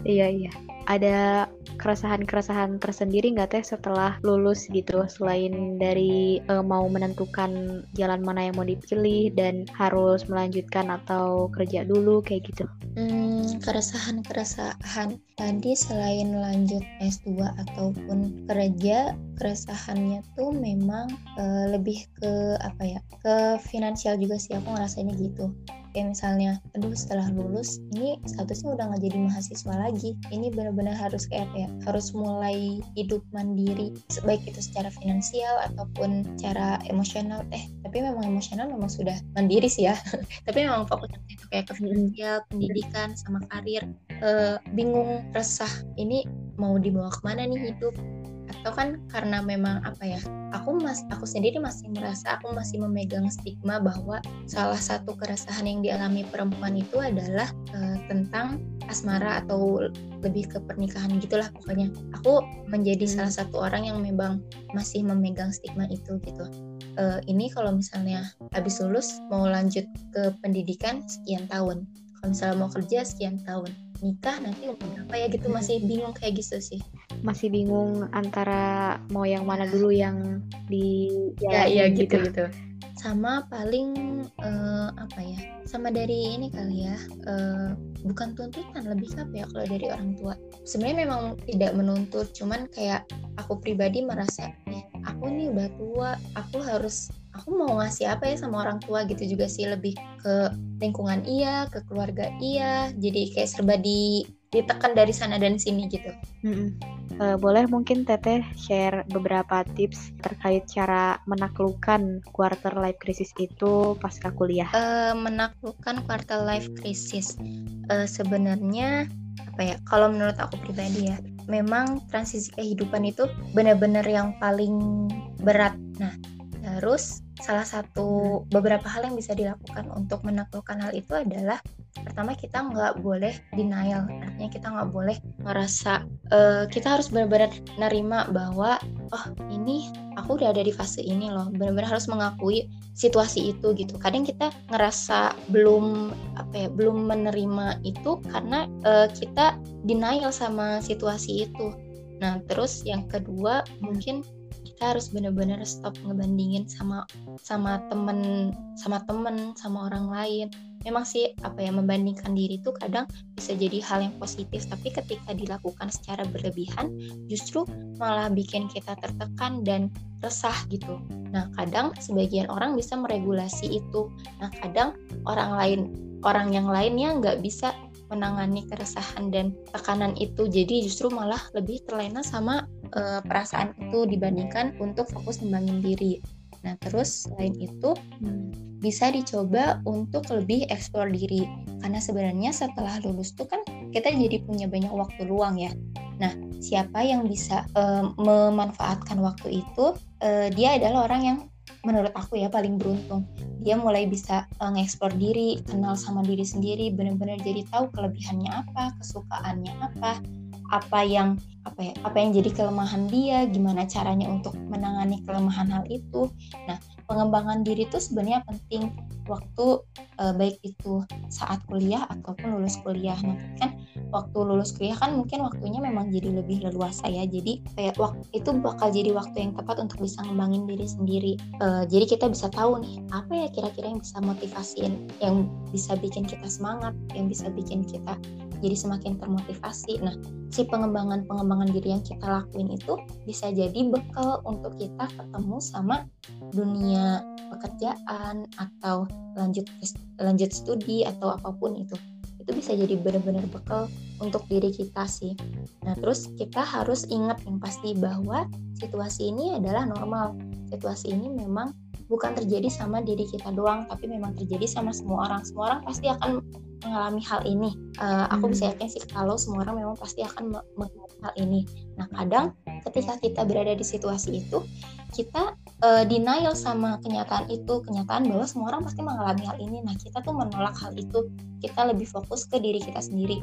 Iya 0.06 0.26
iya. 0.30 0.52
Ada 0.86 1.46
keresahan-keresahan 1.80 2.76
tersendiri 2.76 3.32
nggak 3.32 3.56
teh 3.56 3.64
setelah 3.64 4.20
lulus 4.20 4.68
gitu? 4.68 5.08
Selain 5.08 5.80
dari 5.80 6.44
uh, 6.52 6.60
mau 6.60 6.84
menentukan 6.84 7.82
jalan 7.96 8.20
mana 8.20 8.52
yang 8.52 8.60
mau 8.60 8.68
dipilih 8.68 9.32
dan 9.32 9.64
harus 9.72 10.28
melanjutkan 10.28 10.92
atau 10.92 11.48
kerja 11.48 11.88
dulu 11.88 12.20
kayak 12.20 12.52
gitu? 12.52 12.68
Hmm, 13.00 13.56
keresahan-keresahan 13.64 15.16
tadi 15.40 15.72
selain 15.72 16.36
lanjut 16.36 16.84
S2 17.00 17.40
ataupun 17.40 18.44
kerja 18.44 19.16
keresahannya 19.40 20.20
tuh 20.36 20.52
memang 20.52 21.08
uh, 21.40 21.72
lebih 21.72 22.04
ke 22.20 22.60
apa 22.60 22.82
ya 22.84 23.00
ke 23.24 23.56
finansial 23.64 24.20
juga 24.20 24.36
sih 24.36 24.52
aku 24.52 24.68
ngerasanya 24.68 25.16
gitu 25.16 25.48
kayak 25.92 26.16
misalnya 26.16 26.58
aduh 26.76 26.94
setelah 26.94 27.26
lulus 27.32 27.82
ini 27.94 28.18
statusnya 28.26 28.76
udah 28.78 28.84
nggak 28.90 29.02
jadi 29.06 29.18
mahasiswa 29.26 29.74
lagi. 29.74 30.10
Ini 30.30 30.52
benar-benar 30.54 30.94
harus 30.96 31.26
kayak 31.26 31.48
ya 31.54 31.68
harus 31.86 32.12
mulai 32.14 32.80
hidup 32.94 33.22
mandiri 33.34 33.94
baik 34.22 34.42
itu 34.46 34.60
secara 34.60 34.90
finansial 34.92 35.58
ataupun 35.72 36.24
secara 36.36 36.80
emosional. 36.86 37.42
Eh 37.50 37.64
tapi 37.86 38.06
memang 38.06 38.22
emosional 38.22 38.70
memang 38.70 38.90
sudah 38.90 39.16
mandiri 39.34 39.66
sih 39.66 39.90
ya. 39.90 39.96
Tapi 40.46 40.66
memang 40.66 40.86
fokusnya 40.86 41.18
itu 41.26 41.44
kayak 41.50 41.66
ke 41.70 41.74
finansial 41.74 42.42
pendidikan 42.46 43.14
sama 43.18 43.42
karir. 43.50 43.82
E, 44.22 44.58
bingung 44.76 45.26
resah. 45.34 45.70
Ini 45.98 46.22
mau 46.60 46.76
dibawa 46.76 47.10
ke 47.10 47.20
mana 47.24 47.48
nih 47.48 47.72
hidup 47.72 47.96
atau 48.50 48.70
kan 48.74 48.88
karena 49.08 49.38
memang 49.40 49.80
apa 49.86 50.02
ya 50.02 50.20
aku 50.50 50.76
mas 50.82 51.06
aku 51.14 51.24
sendiri 51.24 51.62
masih 51.62 51.86
merasa 51.94 52.36
aku 52.36 52.50
masih 52.50 52.82
memegang 52.82 53.30
stigma 53.30 53.78
bahwa 53.78 54.18
salah 54.50 54.78
satu 54.78 55.14
keresahan 55.14 55.66
yang 55.66 55.80
dialami 55.80 56.26
perempuan 56.26 56.74
itu 56.74 56.98
adalah 56.98 57.48
uh, 57.72 57.96
tentang 58.10 58.58
asmara 58.90 59.46
atau 59.46 59.86
lebih 60.20 60.50
ke 60.50 60.58
pernikahan 60.66 61.16
gitulah 61.22 61.46
pokoknya. 61.54 61.94
Aku 62.18 62.42
menjadi 62.66 63.06
hmm. 63.06 63.14
salah 63.14 63.32
satu 63.32 63.62
orang 63.62 63.86
yang 63.86 64.02
memang 64.02 64.42
masih 64.74 65.06
memegang 65.06 65.54
stigma 65.54 65.86
itu 65.88 66.18
gitu. 66.26 66.44
Uh, 66.98 67.22
ini 67.30 67.46
kalau 67.54 67.78
misalnya 67.78 68.26
habis 68.50 68.82
lulus 68.82 69.22
mau 69.30 69.46
lanjut 69.46 69.86
ke 70.10 70.34
pendidikan 70.42 71.06
sekian 71.06 71.46
tahun. 71.46 71.86
Kalau 72.18 72.28
misalnya 72.34 72.56
mau 72.58 72.68
kerja 72.68 73.06
sekian 73.06 73.40
tahun 73.46 73.70
nikah 74.00 74.36
nanti 74.40 74.68
umur 74.68 74.80
berapa 74.80 75.14
ya 75.16 75.26
gitu 75.28 75.46
masih 75.52 75.80
bingung 75.84 76.12
kayak 76.16 76.40
gitu 76.40 76.56
sih. 76.60 76.80
Masih 77.20 77.52
bingung 77.52 78.08
antara 78.16 78.96
mau 79.12 79.24
yang 79.28 79.44
mana 79.44 79.68
dulu 79.68 79.92
yang 79.92 80.40
di 80.68 81.12
ya 81.40 81.68
iya 81.68 81.88
gitu 81.92 82.20
gitu. 82.20 82.48
sama 83.00 83.48
paling 83.48 84.20
uh, 84.44 84.92
apa 84.92 85.20
ya 85.24 85.40
sama 85.64 85.88
dari 85.88 86.36
ini 86.36 86.52
kali 86.52 86.84
ya 86.84 86.96
uh, 87.24 87.72
bukan 88.04 88.36
tuntutan 88.36 88.84
lebih 88.84 89.08
apa 89.16 89.34
ya 89.40 89.44
kalau 89.48 89.64
dari 89.64 89.86
orang 89.88 90.10
tua. 90.20 90.34
Sebenarnya 90.68 91.08
memang 91.08 91.22
tidak 91.48 91.72
menuntut 91.76 92.28
cuman 92.36 92.68
kayak 92.76 93.08
aku 93.40 93.56
pribadi 93.56 94.04
merasa 94.04 94.52
eh, 94.68 94.84
aku 95.08 95.32
nih 95.32 95.48
udah 95.48 95.68
tua 95.80 96.10
aku 96.36 96.60
harus 96.60 97.08
aku 97.34 97.48
mau 97.54 97.78
ngasih 97.78 98.10
apa 98.10 98.26
ya 98.30 98.36
sama 98.38 98.66
orang 98.66 98.82
tua 98.82 99.06
gitu 99.06 99.22
juga 99.24 99.46
sih 99.46 99.66
lebih 99.66 99.94
ke 100.22 100.34
lingkungan 100.82 101.22
iya 101.26 101.70
ke 101.70 101.82
keluarga 101.86 102.30
iya 102.42 102.90
jadi 102.96 103.30
kayak 103.34 103.50
serba 103.50 103.74
di 103.78 104.26
ditekan 104.50 104.98
dari 104.98 105.14
sana 105.14 105.38
dan 105.38 105.56
sini 105.56 105.86
gitu. 105.86 106.10
Mm-hmm. 106.42 106.68
Uh, 107.20 107.36
boleh 107.38 107.68
mungkin 107.70 108.02
Teteh 108.02 108.42
share 108.58 109.06
beberapa 109.12 109.62
tips 109.76 110.10
terkait 110.24 110.66
cara 110.66 111.22
menaklukkan 111.30 112.24
quarter 112.34 112.74
life 112.74 112.98
crisis 112.98 113.30
itu 113.38 113.94
pasca 114.02 114.34
kuliah? 114.34 114.66
Uh, 114.74 115.14
menaklukkan 115.14 116.02
quarter 116.06 116.42
life 116.42 116.66
crisis 116.78 117.38
uh, 117.92 118.08
sebenarnya 118.10 119.06
apa 119.54 119.62
ya? 119.62 119.76
Kalau 119.86 120.10
menurut 120.10 120.38
aku 120.40 120.58
pribadi 120.66 121.14
ya, 121.14 121.16
memang 121.46 122.02
transisi 122.10 122.50
kehidupan 122.56 123.06
itu 123.06 123.30
benar-benar 123.54 124.06
yang 124.06 124.34
paling 124.42 125.06
berat. 125.44 125.76
Nah, 126.02 126.14
terus 126.80 127.20
salah 127.44 127.68
satu 127.68 128.40
beberapa 128.48 128.88
hal 128.88 129.04
yang 129.04 129.16
bisa 129.16 129.36
dilakukan 129.36 129.92
untuk 129.92 130.24
menaklukkan 130.24 130.80
hal 130.80 130.96
itu 130.96 131.12
adalah 131.12 131.60
pertama 131.92 132.32
kita 132.32 132.56
nggak 132.56 133.04
boleh 133.04 133.36
denial. 133.52 134.08
Artinya 134.08 134.48
kita 134.48 134.66
nggak 134.72 134.88
boleh 134.88 135.16
ngerasa 135.44 136.08
uh, 136.32 136.64
kita 136.72 136.96
harus 136.96 137.12
benar-benar 137.12 137.52
nerima 137.76 138.24
bahwa 138.32 138.80
oh 139.12 139.24
ini 139.52 139.92
aku 140.16 140.40
udah 140.40 140.56
ada 140.56 140.64
di 140.64 140.72
fase 140.72 141.04
ini 141.04 141.28
loh 141.28 141.52
benar-benar 141.52 142.00
harus 142.00 142.08
mengakui 142.08 142.64
situasi 142.96 143.52
itu 143.52 143.76
gitu. 143.76 144.00
Kadang 144.00 144.24
kita 144.24 144.48
ngerasa 144.72 145.36
belum 145.52 146.16
apa 146.40 146.54
ya 146.64 146.68
belum 146.72 147.12
menerima 147.12 147.84
itu 147.84 148.24
karena 148.32 148.64
uh, 148.88 149.12
kita 149.12 149.60
denial 149.84 150.32
sama 150.32 150.80
situasi 150.80 151.44
itu. 151.44 151.76
Nah 152.24 152.40
terus 152.48 152.88
yang 152.88 153.04
kedua 153.04 153.68
mungkin 153.84 154.24
kita 154.80 154.96
harus 154.96 155.12
benar-benar 155.12 155.60
stop 155.68 155.92
ngebandingin 156.08 156.64
sama 156.64 157.04
sama 157.36 157.84
temen 157.92 158.48
sama 158.80 159.04
temen 159.04 159.52
sama 159.52 159.92
orang 159.92 160.08
lain. 160.08 160.48
Memang 160.88 161.04
sih 161.04 161.36
apa 161.44 161.60
ya 161.60 161.68
membandingkan 161.68 162.32
diri 162.32 162.56
itu 162.56 162.72
kadang 162.72 163.04
bisa 163.36 163.52
jadi 163.52 163.84
hal 163.84 164.08
yang 164.08 164.16
positif 164.16 164.64
tapi 164.72 164.88
ketika 164.88 165.36
dilakukan 165.36 165.92
secara 165.92 166.24
berlebihan 166.24 166.96
justru 167.28 167.68
malah 168.00 168.32
bikin 168.32 168.72
kita 168.72 168.96
tertekan 168.96 169.60
dan 169.68 169.92
resah 170.24 170.56
gitu. 170.72 170.96
Nah 171.28 171.52
kadang 171.60 171.92
sebagian 172.00 172.48
orang 172.48 172.72
bisa 172.72 172.96
meregulasi 172.96 173.84
itu. 173.84 174.08
Nah 174.40 174.48
kadang 174.64 174.96
orang 175.28 175.60
lain 175.60 175.80
orang 176.24 176.56
yang 176.56 176.64
lainnya 176.64 177.20
nggak 177.20 177.44
bisa 177.44 177.76
menangani 178.10 178.66
keresahan 178.66 179.30
dan 179.30 179.54
tekanan 179.70 180.18
itu 180.18 180.50
jadi 180.50 180.84
justru 180.84 181.08
malah 181.08 181.40
lebih 181.54 181.80
terlena 181.86 182.20
sama 182.26 182.66
uh, 182.98 183.22
perasaan 183.22 183.72
itu 183.78 184.04
dibandingkan 184.10 184.74
untuk 184.82 185.06
fokus 185.08 185.38
membangun 185.40 185.78
diri. 185.80 186.18
Nah 186.60 186.76
terus 186.82 187.24
selain 187.24 187.56
itu 187.56 187.96
hmm, 187.96 188.78
bisa 188.82 189.08
dicoba 189.08 189.80
untuk 189.88 190.28
lebih 190.28 190.68
eksplor 190.68 191.08
diri. 191.08 191.48
Karena 191.80 192.02
sebenarnya 192.02 192.50
setelah 192.52 193.00
lulus 193.00 193.32
tuh 193.32 193.48
kan 193.48 193.62
kita 193.94 194.12
jadi 194.12 194.42
punya 194.44 194.66
banyak 194.68 194.92
waktu 194.92 195.24
luang 195.24 195.56
ya. 195.56 195.72
Nah 196.20 196.36
siapa 196.60 197.00
yang 197.00 197.24
bisa 197.24 197.64
uh, 197.78 198.12
memanfaatkan 198.20 199.16
waktu 199.24 199.64
itu? 199.64 199.96
Uh, 200.20 200.52
dia 200.52 200.76
adalah 200.76 201.08
orang 201.08 201.22
yang 201.24 201.38
menurut 201.86 202.12
aku 202.12 202.36
ya 202.36 202.48
paling 202.52 202.76
beruntung. 202.76 203.26
Dia 203.60 203.76
mulai 203.76 204.06
bisa 204.08 204.46
uh, 204.60 204.72
diri 205.16 205.60
kenal 205.64 205.94
sama 205.96 206.20
diri 206.24 206.44
sendiri 206.44 206.92
benar-benar 206.92 207.40
jadi 207.40 207.64
tahu 207.68 207.90
kelebihannya 207.92 208.50
apa 208.50 208.94
kesukaannya 209.00 209.72
apa 209.80 210.20
apa 210.70 211.00
yang 211.02 211.34
apa 211.66 211.80
ya 211.82 211.94
apa 212.06 212.16
yang 212.16 212.30
jadi 212.30 212.50
kelemahan 212.54 213.10
dia 213.10 213.44
gimana 213.50 213.84
caranya 213.84 214.30
untuk 214.30 214.54
menangani 214.70 215.20
kelemahan 215.26 215.68
hal 215.68 215.84
itu. 215.90 216.30
Nah 216.70 216.78
pengembangan 217.10 217.66
diri 217.66 217.90
itu 217.90 217.98
sebenarnya 217.98 218.46
penting 218.46 218.94
waktu 219.30 219.66
uh, 220.18 220.34
baik 220.34 220.58
itu 220.66 221.06
saat 221.30 221.62
kuliah 221.70 222.04
ataupun 222.10 222.58
lulus 222.58 222.76
kuliah. 222.82 223.14
Nanti 223.22 223.46
kan 223.62 223.78
waktu 224.10 224.38
lulus 224.42 224.74
kuliah 224.74 224.98
kan 224.98 225.14
mungkin 225.14 225.46
waktunya 225.46 225.78
memang 225.78 226.10
jadi 226.10 226.42
lebih 226.42 226.66
leluasa 226.66 227.06
ya. 227.06 227.22
Jadi 227.24 227.62
kayak 227.78 227.94
waktu 227.96 228.26
itu 228.34 228.50
bakal 228.58 228.90
jadi 228.90 229.14
waktu 229.14 229.36
yang 229.38 229.52
tepat 229.54 229.78
untuk 229.78 230.02
bisa 230.02 230.18
ngembangin 230.26 230.66
diri 230.66 230.86
sendiri. 230.90 231.32
Uh, 231.62 231.86
jadi 231.86 232.10
kita 232.10 232.26
bisa 232.26 232.50
tahu 232.50 232.82
nih 232.82 232.98
apa 233.14 233.32
ya 233.32 233.48
kira-kira 233.54 233.86
yang 233.94 234.02
bisa 234.02 234.18
motivasiin 234.18 234.92
yang 235.22 235.46
bisa 235.70 235.94
bikin 235.94 236.26
kita 236.26 236.50
semangat 236.50 236.92
yang 237.14 237.30
bisa 237.30 237.46
bikin 237.54 237.86
kita 237.86 238.18
jadi 238.60 238.76
semakin 238.76 239.16
termotivasi. 239.16 240.04
Nah, 240.04 240.14
si 240.52 240.68
pengembangan-pengembangan 240.68 241.72
diri 241.72 241.96
yang 241.96 242.04
kita 242.04 242.28
lakuin 242.28 242.76
itu 242.76 243.00
bisa 243.24 243.48
jadi 243.50 243.88
bekal 243.88 244.44
untuk 244.44 244.76
kita 244.76 245.08
ketemu 245.16 245.56
sama 245.58 246.04
dunia 246.52 247.24
pekerjaan 247.50 248.46
atau 248.60 249.08
lanjut 249.38 249.66
lanjut 250.18 250.50
studi 250.50 251.06
atau 251.06 251.34
apa 251.34 251.50
pun 251.54 251.76
itu. 251.78 251.96
Itu 252.40 252.56
bisa 252.56 252.72
jadi 252.72 252.96
benar-benar 252.96 253.44
bekal 253.52 253.86
untuk 254.18 254.44
diri 254.48 254.72
kita 254.72 255.04
sih. 255.04 255.36
Nah, 255.84 255.96
terus 255.96 256.32
kita 256.40 256.64
harus 256.64 257.04
ingat 257.08 257.40
yang 257.44 257.60
pasti 257.60 257.92
bahwa 257.96 258.48
situasi 258.80 259.28
ini 259.32 259.60
adalah 259.60 259.84
normal. 259.84 260.36
Situasi 260.72 261.12
ini 261.12 261.28
memang 261.30 261.76
bukan 262.10 262.34
terjadi 262.34 262.66
sama 262.72 263.04
diri 263.04 263.28
kita 263.28 263.52
doang, 263.54 263.86
tapi 263.86 264.08
memang 264.10 264.34
terjadi 264.34 264.66
sama 264.66 264.90
semua 264.90 265.30
orang. 265.30 265.42
Semua 265.46 265.64
orang 265.70 265.80
pasti 265.84 266.10
akan 266.10 266.42
mengalami 266.82 267.22
hal 267.22 267.40
ini. 267.44 267.70
Uh, 268.00 268.26
aku 268.32 268.50
bisa 268.50 268.66
hmm. 268.66 268.70
yakin 268.76 268.88
sih 268.88 269.02
kalau 269.12 269.36
semua 269.36 269.68
orang 269.68 269.84
memang 269.84 269.96
pasti 270.00 270.24
akan 270.24 270.58
mengalami 270.74 271.16
hal 271.20 271.32
ini. 271.36 271.60
Nah, 272.00 272.08
kadang 272.16 272.56
ketika 272.88 273.20
kita 273.20 273.44
berada 273.44 273.76
di 273.76 273.84
situasi 273.84 274.40
itu, 274.40 274.64
kita 275.12 275.59
uh, 275.80 276.04
denial 276.06 276.52
sama 276.56 277.00
kenyataan 277.04 277.48
itu, 277.48 277.80
kenyataan 277.84 278.28
bahwa 278.28 278.44
semua 278.46 278.66
orang 278.74 278.82
pasti 278.86 279.00
mengalami 279.00 279.44
hal 279.44 279.56
ini. 279.60 279.78
Nah, 279.84 279.96
kita 279.96 280.20
tuh 280.22 280.34
menolak 280.36 280.76
hal 280.78 280.92
itu. 280.96 281.28
Kita 281.60 281.88
lebih 281.88 282.08
fokus 282.08 282.48
ke 282.48 282.60
diri 282.60 282.80
kita 282.80 283.00
sendiri. 283.00 283.40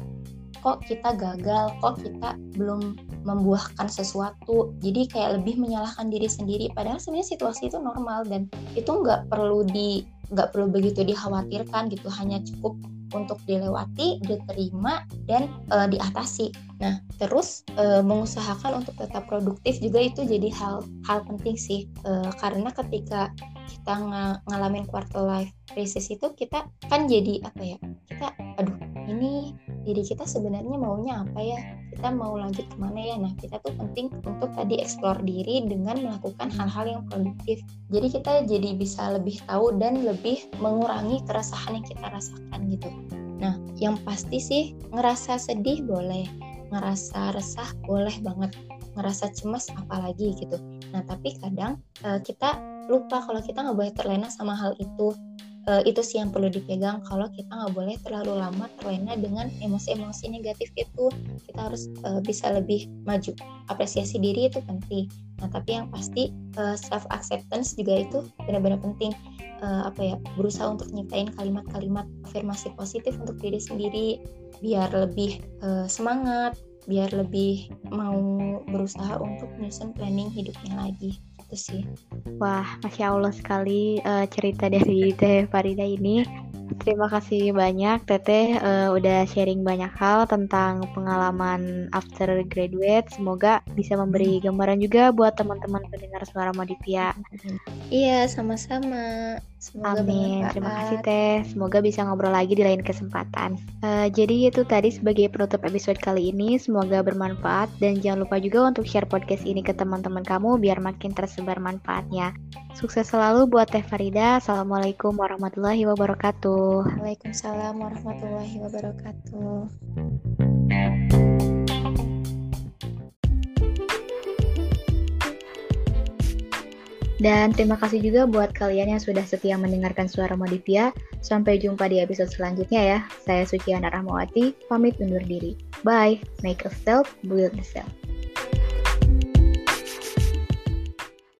Kok 0.58 0.82
kita 0.90 1.14
gagal? 1.14 1.70
Kok 1.78 2.02
kita 2.02 2.34
belum 2.58 2.98
membuahkan 3.22 3.86
sesuatu? 3.86 4.74
Jadi 4.82 5.06
kayak 5.06 5.42
lebih 5.42 5.58
menyalahkan 5.58 6.10
diri 6.10 6.26
sendiri. 6.26 6.66
Padahal 6.74 6.98
sebenarnya 6.98 7.38
situasi 7.38 7.70
itu 7.70 7.78
normal 7.78 8.26
dan 8.26 8.50
itu 8.74 8.90
nggak 8.90 9.30
perlu 9.30 9.62
di 9.62 10.02
nggak 10.34 10.50
perlu 10.50 10.66
begitu 10.66 11.06
dikhawatirkan 11.06 11.94
gitu. 11.94 12.10
Hanya 12.10 12.42
cukup 12.42 12.74
untuk 13.14 13.40
dilewati, 13.44 14.20
diterima, 14.24 15.04
dan 15.28 15.48
uh, 15.72 15.86
diatasi. 15.88 16.52
Nah, 16.78 17.02
terus 17.18 17.66
uh, 17.74 18.00
mengusahakan 18.06 18.82
untuk 18.84 18.94
tetap 18.96 19.26
produktif 19.26 19.82
juga 19.82 19.98
itu 19.98 20.22
jadi 20.22 20.48
hal 20.54 20.86
hal 21.06 21.26
penting 21.26 21.58
sih, 21.58 21.90
uh, 22.06 22.30
karena 22.38 22.70
ketika 22.70 23.34
kita 23.68 23.94
ng 23.98 24.40
ngalamin 24.48 24.86
quarter 24.88 25.20
life 25.20 25.52
crisis 25.68 26.08
itu 26.08 26.32
kita 26.38 26.64
kan 26.86 27.10
jadi 27.10 27.44
apa 27.44 27.62
ya? 27.62 27.78
Kita, 28.08 28.26
aduh, 28.62 28.76
ini 29.10 29.52
diri 29.86 30.02
kita 30.02 30.24
sebenarnya 30.26 30.76
maunya 30.78 31.22
apa 31.22 31.40
ya? 31.42 31.58
Kita 31.94 32.14
mau 32.14 32.38
lanjut 32.38 32.66
ke 32.66 32.76
mana 32.78 32.98
ya? 32.98 33.16
Nah, 33.18 33.32
kita 33.38 33.58
tuh 33.62 33.74
penting 33.74 34.10
untuk 34.22 34.50
tadi 34.54 34.78
eksplor 34.78 35.18
diri 35.22 35.66
dengan 35.66 35.98
melakukan 35.98 36.48
hal-hal 36.54 36.86
yang 36.86 37.02
produktif. 37.10 37.62
Jadi 37.90 38.06
kita 38.14 38.32
jadi 38.46 38.70
bisa 38.78 39.18
lebih 39.18 39.38
tahu 39.46 39.74
dan 39.78 40.02
lebih 40.02 40.46
mengurangi 40.62 41.22
keresahan 41.26 41.78
yang 41.78 41.86
kita 41.86 42.06
rasakan 42.10 42.60
gitu. 42.70 42.90
Nah, 43.38 43.54
yang 43.78 43.96
pasti 44.02 44.38
sih 44.42 44.62
ngerasa 44.90 45.38
sedih 45.38 45.86
boleh, 45.86 46.26
ngerasa 46.74 47.34
resah 47.34 47.70
boleh 47.86 48.14
banget, 48.22 48.54
ngerasa 48.98 49.30
cemas 49.34 49.70
apalagi 49.78 50.34
gitu. 50.38 50.58
Nah, 50.90 51.06
tapi 51.06 51.38
kadang 51.38 51.78
uh, 52.02 52.18
kita 52.18 52.58
lupa 52.88 53.22
kalau 53.22 53.38
kita 53.44 53.62
nggak 53.62 53.78
boleh 53.78 53.92
terlena 53.94 54.28
sama 54.32 54.56
hal 54.56 54.74
itu. 54.80 55.14
Uh, 55.68 55.84
itu 55.84 56.00
sih 56.00 56.16
yang 56.16 56.32
perlu 56.32 56.48
dipegang 56.48 57.04
kalau 57.04 57.28
kita 57.28 57.52
nggak 57.52 57.76
boleh 57.76 57.96
terlalu 58.00 58.40
lama 58.40 58.72
terlena 58.80 59.12
dengan 59.20 59.52
emosi-emosi 59.60 60.32
negatif 60.32 60.72
itu. 60.80 61.12
Kita 61.44 61.68
harus 61.68 61.92
uh, 62.08 62.24
bisa 62.24 62.48
lebih 62.56 62.88
maju 63.04 63.36
apresiasi 63.68 64.16
diri 64.16 64.48
itu 64.48 64.64
penting. 64.64 65.12
Nah 65.44 65.52
tapi 65.52 65.76
yang 65.76 65.92
pasti 65.92 66.32
uh, 66.56 66.72
self 66.72 67.04
acceptance 67.12 67.76
juga 67.76 68.00
itu 68.00 68.24
benar-benar 68.48 68.80
penting. 68.80 69.12
Uh, 69.58 69.90
apa 69.90 70.14
ya 70.14 70.16
berusaha 70.38 70.70
untuk 70.70 70.88
nyiptain 70.94 71.34
kalimat-kalimat 71.34 72.06
afirmasi 72.30 72.70
positif 72.78 73.18
untuk 73.18 73.42
diri 73.42 73.58
sendiri 73.58 74.22
biar 74.62 74.86
lebih 74.94 75.42
uh, 75.66 75.82
semangat 75.90 76.54
biar 76.86 77.10
lebih 77.12 77.68
mau 77.90 78.16
berusaha 78.70 79.18
untuk 79.20 79.50
menyusun 79.60 79.92
planning 79.92 80.30
hidupnya 80.32 80.78
lagi 80.78 81.18
itu 81.48 81.56
sih 81.56 81.82
wah 82.36 82.76
masya 82.84 83.16
allah 83.16 83.32
sekali 83.32 84.04
uh, 84.04 84.28
cerita 84.28 84.68
dari 84.68 85.16
teh 85.16 85.48
Farida 85.48 85.88
ini 85.88 86.28
Terima 86.76 87.08
kasih 87.08 87.56
banyak 87.56 88.04
Teteh 88.04 88.60
uh, 88.60 88.92
udah 88.92 89.24
sharing 89.24 89.64
banyak 89.64 89.88
hal 89.96 90.28
tentang 90.28 90.84
pengalaman 90.92 91.88
after 91.96 92.28
graduate. 92.44 93.08
Semoga 93.08 93.64
bisa 93.72 93.96
memberi 93.96 94.36
gambaran 94.44 94.76
juga 94.84 95.08
buat 95.08 95.32
teman-teman 95.32 95.80
pendengar 95.88 96.28
suara 96.28 96.52
Modipia. 96.52 97.16
Iya, 97.88 98.28
sama-sama. 98.28 99.40
Semoga 99.58 100.06
Amin. 100.06 100.46
Terima 100.54 100.70
kasih 100.70 101.02
Teh. 101.02 101.42
Semoga 101.50 101.82
bisa 101.82 102.06
ngobrol 102.06 102.30
lagi 102.30 102.54
di 102.54 102.62
lain 102.62 102.78
kesempatan. 102.78 103.58
Uh, 103.82 104.06
jadi 104.06 104.54
itu 104.54 104.62
tadi 104.62 104.94
sebagai 104.94 105.26
penutup 105.34 105.66
episode 105.66 105.98
kali 105.98 106.30
ini. 106.30 106.62
Semoga 106.62 107.02
bermanfaat 107.02 107.66
dan 107.82 107.98
jangan 107.98 108.22
lupa 108.22 108.38
juga 108.38 108.70
untuk 108.70 108.86
share 108.86 109.10
podcast 109.10 109.42
ini 109.42 109.58
ke 109.66 109.74
teman-teman 109.74 110.22
kamu 110.22 110.62
biar 110.62 110.78
makin 110.78 111.10
tersebar 111.10 111.58
manfaatnya. 111.58 112.30
Sukses 112.78 113.10
selalu 113.10 113.50
buat 113.50 113.66
Teh 113.66 113.82
Farida. 113.82 114.38
Assalamualaikum 114.38 115.18
warahmatullahi 115.18 115.82
wabarakatuh. 115.90 117.02
Waalaikumsalam 117.02 117.82
warahmatullahi 117.82 118.62
wabarakatuh. 118.62 119.66
Dan 127.18 127.50
terima 127.50 127.74
kasih 127.74 127.98
juga 127.98 128.30
buat 128.30 128.54
kalian 128.54 128.94
yang 128.94 129.02
sudah 129.02 129.26
setia 129.26 129.58
mendengarkan 129.58 130.06
suara 130.06 130.38
Modivia. 130.38 130.94
Sampai 131.18 131.58
jumpa 131.58 131.90
di 131.90 131.98
episode 131.98 132.30
selanjutnya 132.30 132.80
ya. 132.80 132.98
Saya 133.26 133.42
Suciana 133.42 133.90
Rahmawati, 133.90 134.54
pamit 134.70 134.94
undur 135.02 135.22
diri. 135.26 135.58
Bye. 135.82 136.22
Make 136.46 136.62
a 136.62 136.70
build 137.26 137.58
the 137.58 137.66
self. 137.66 137.90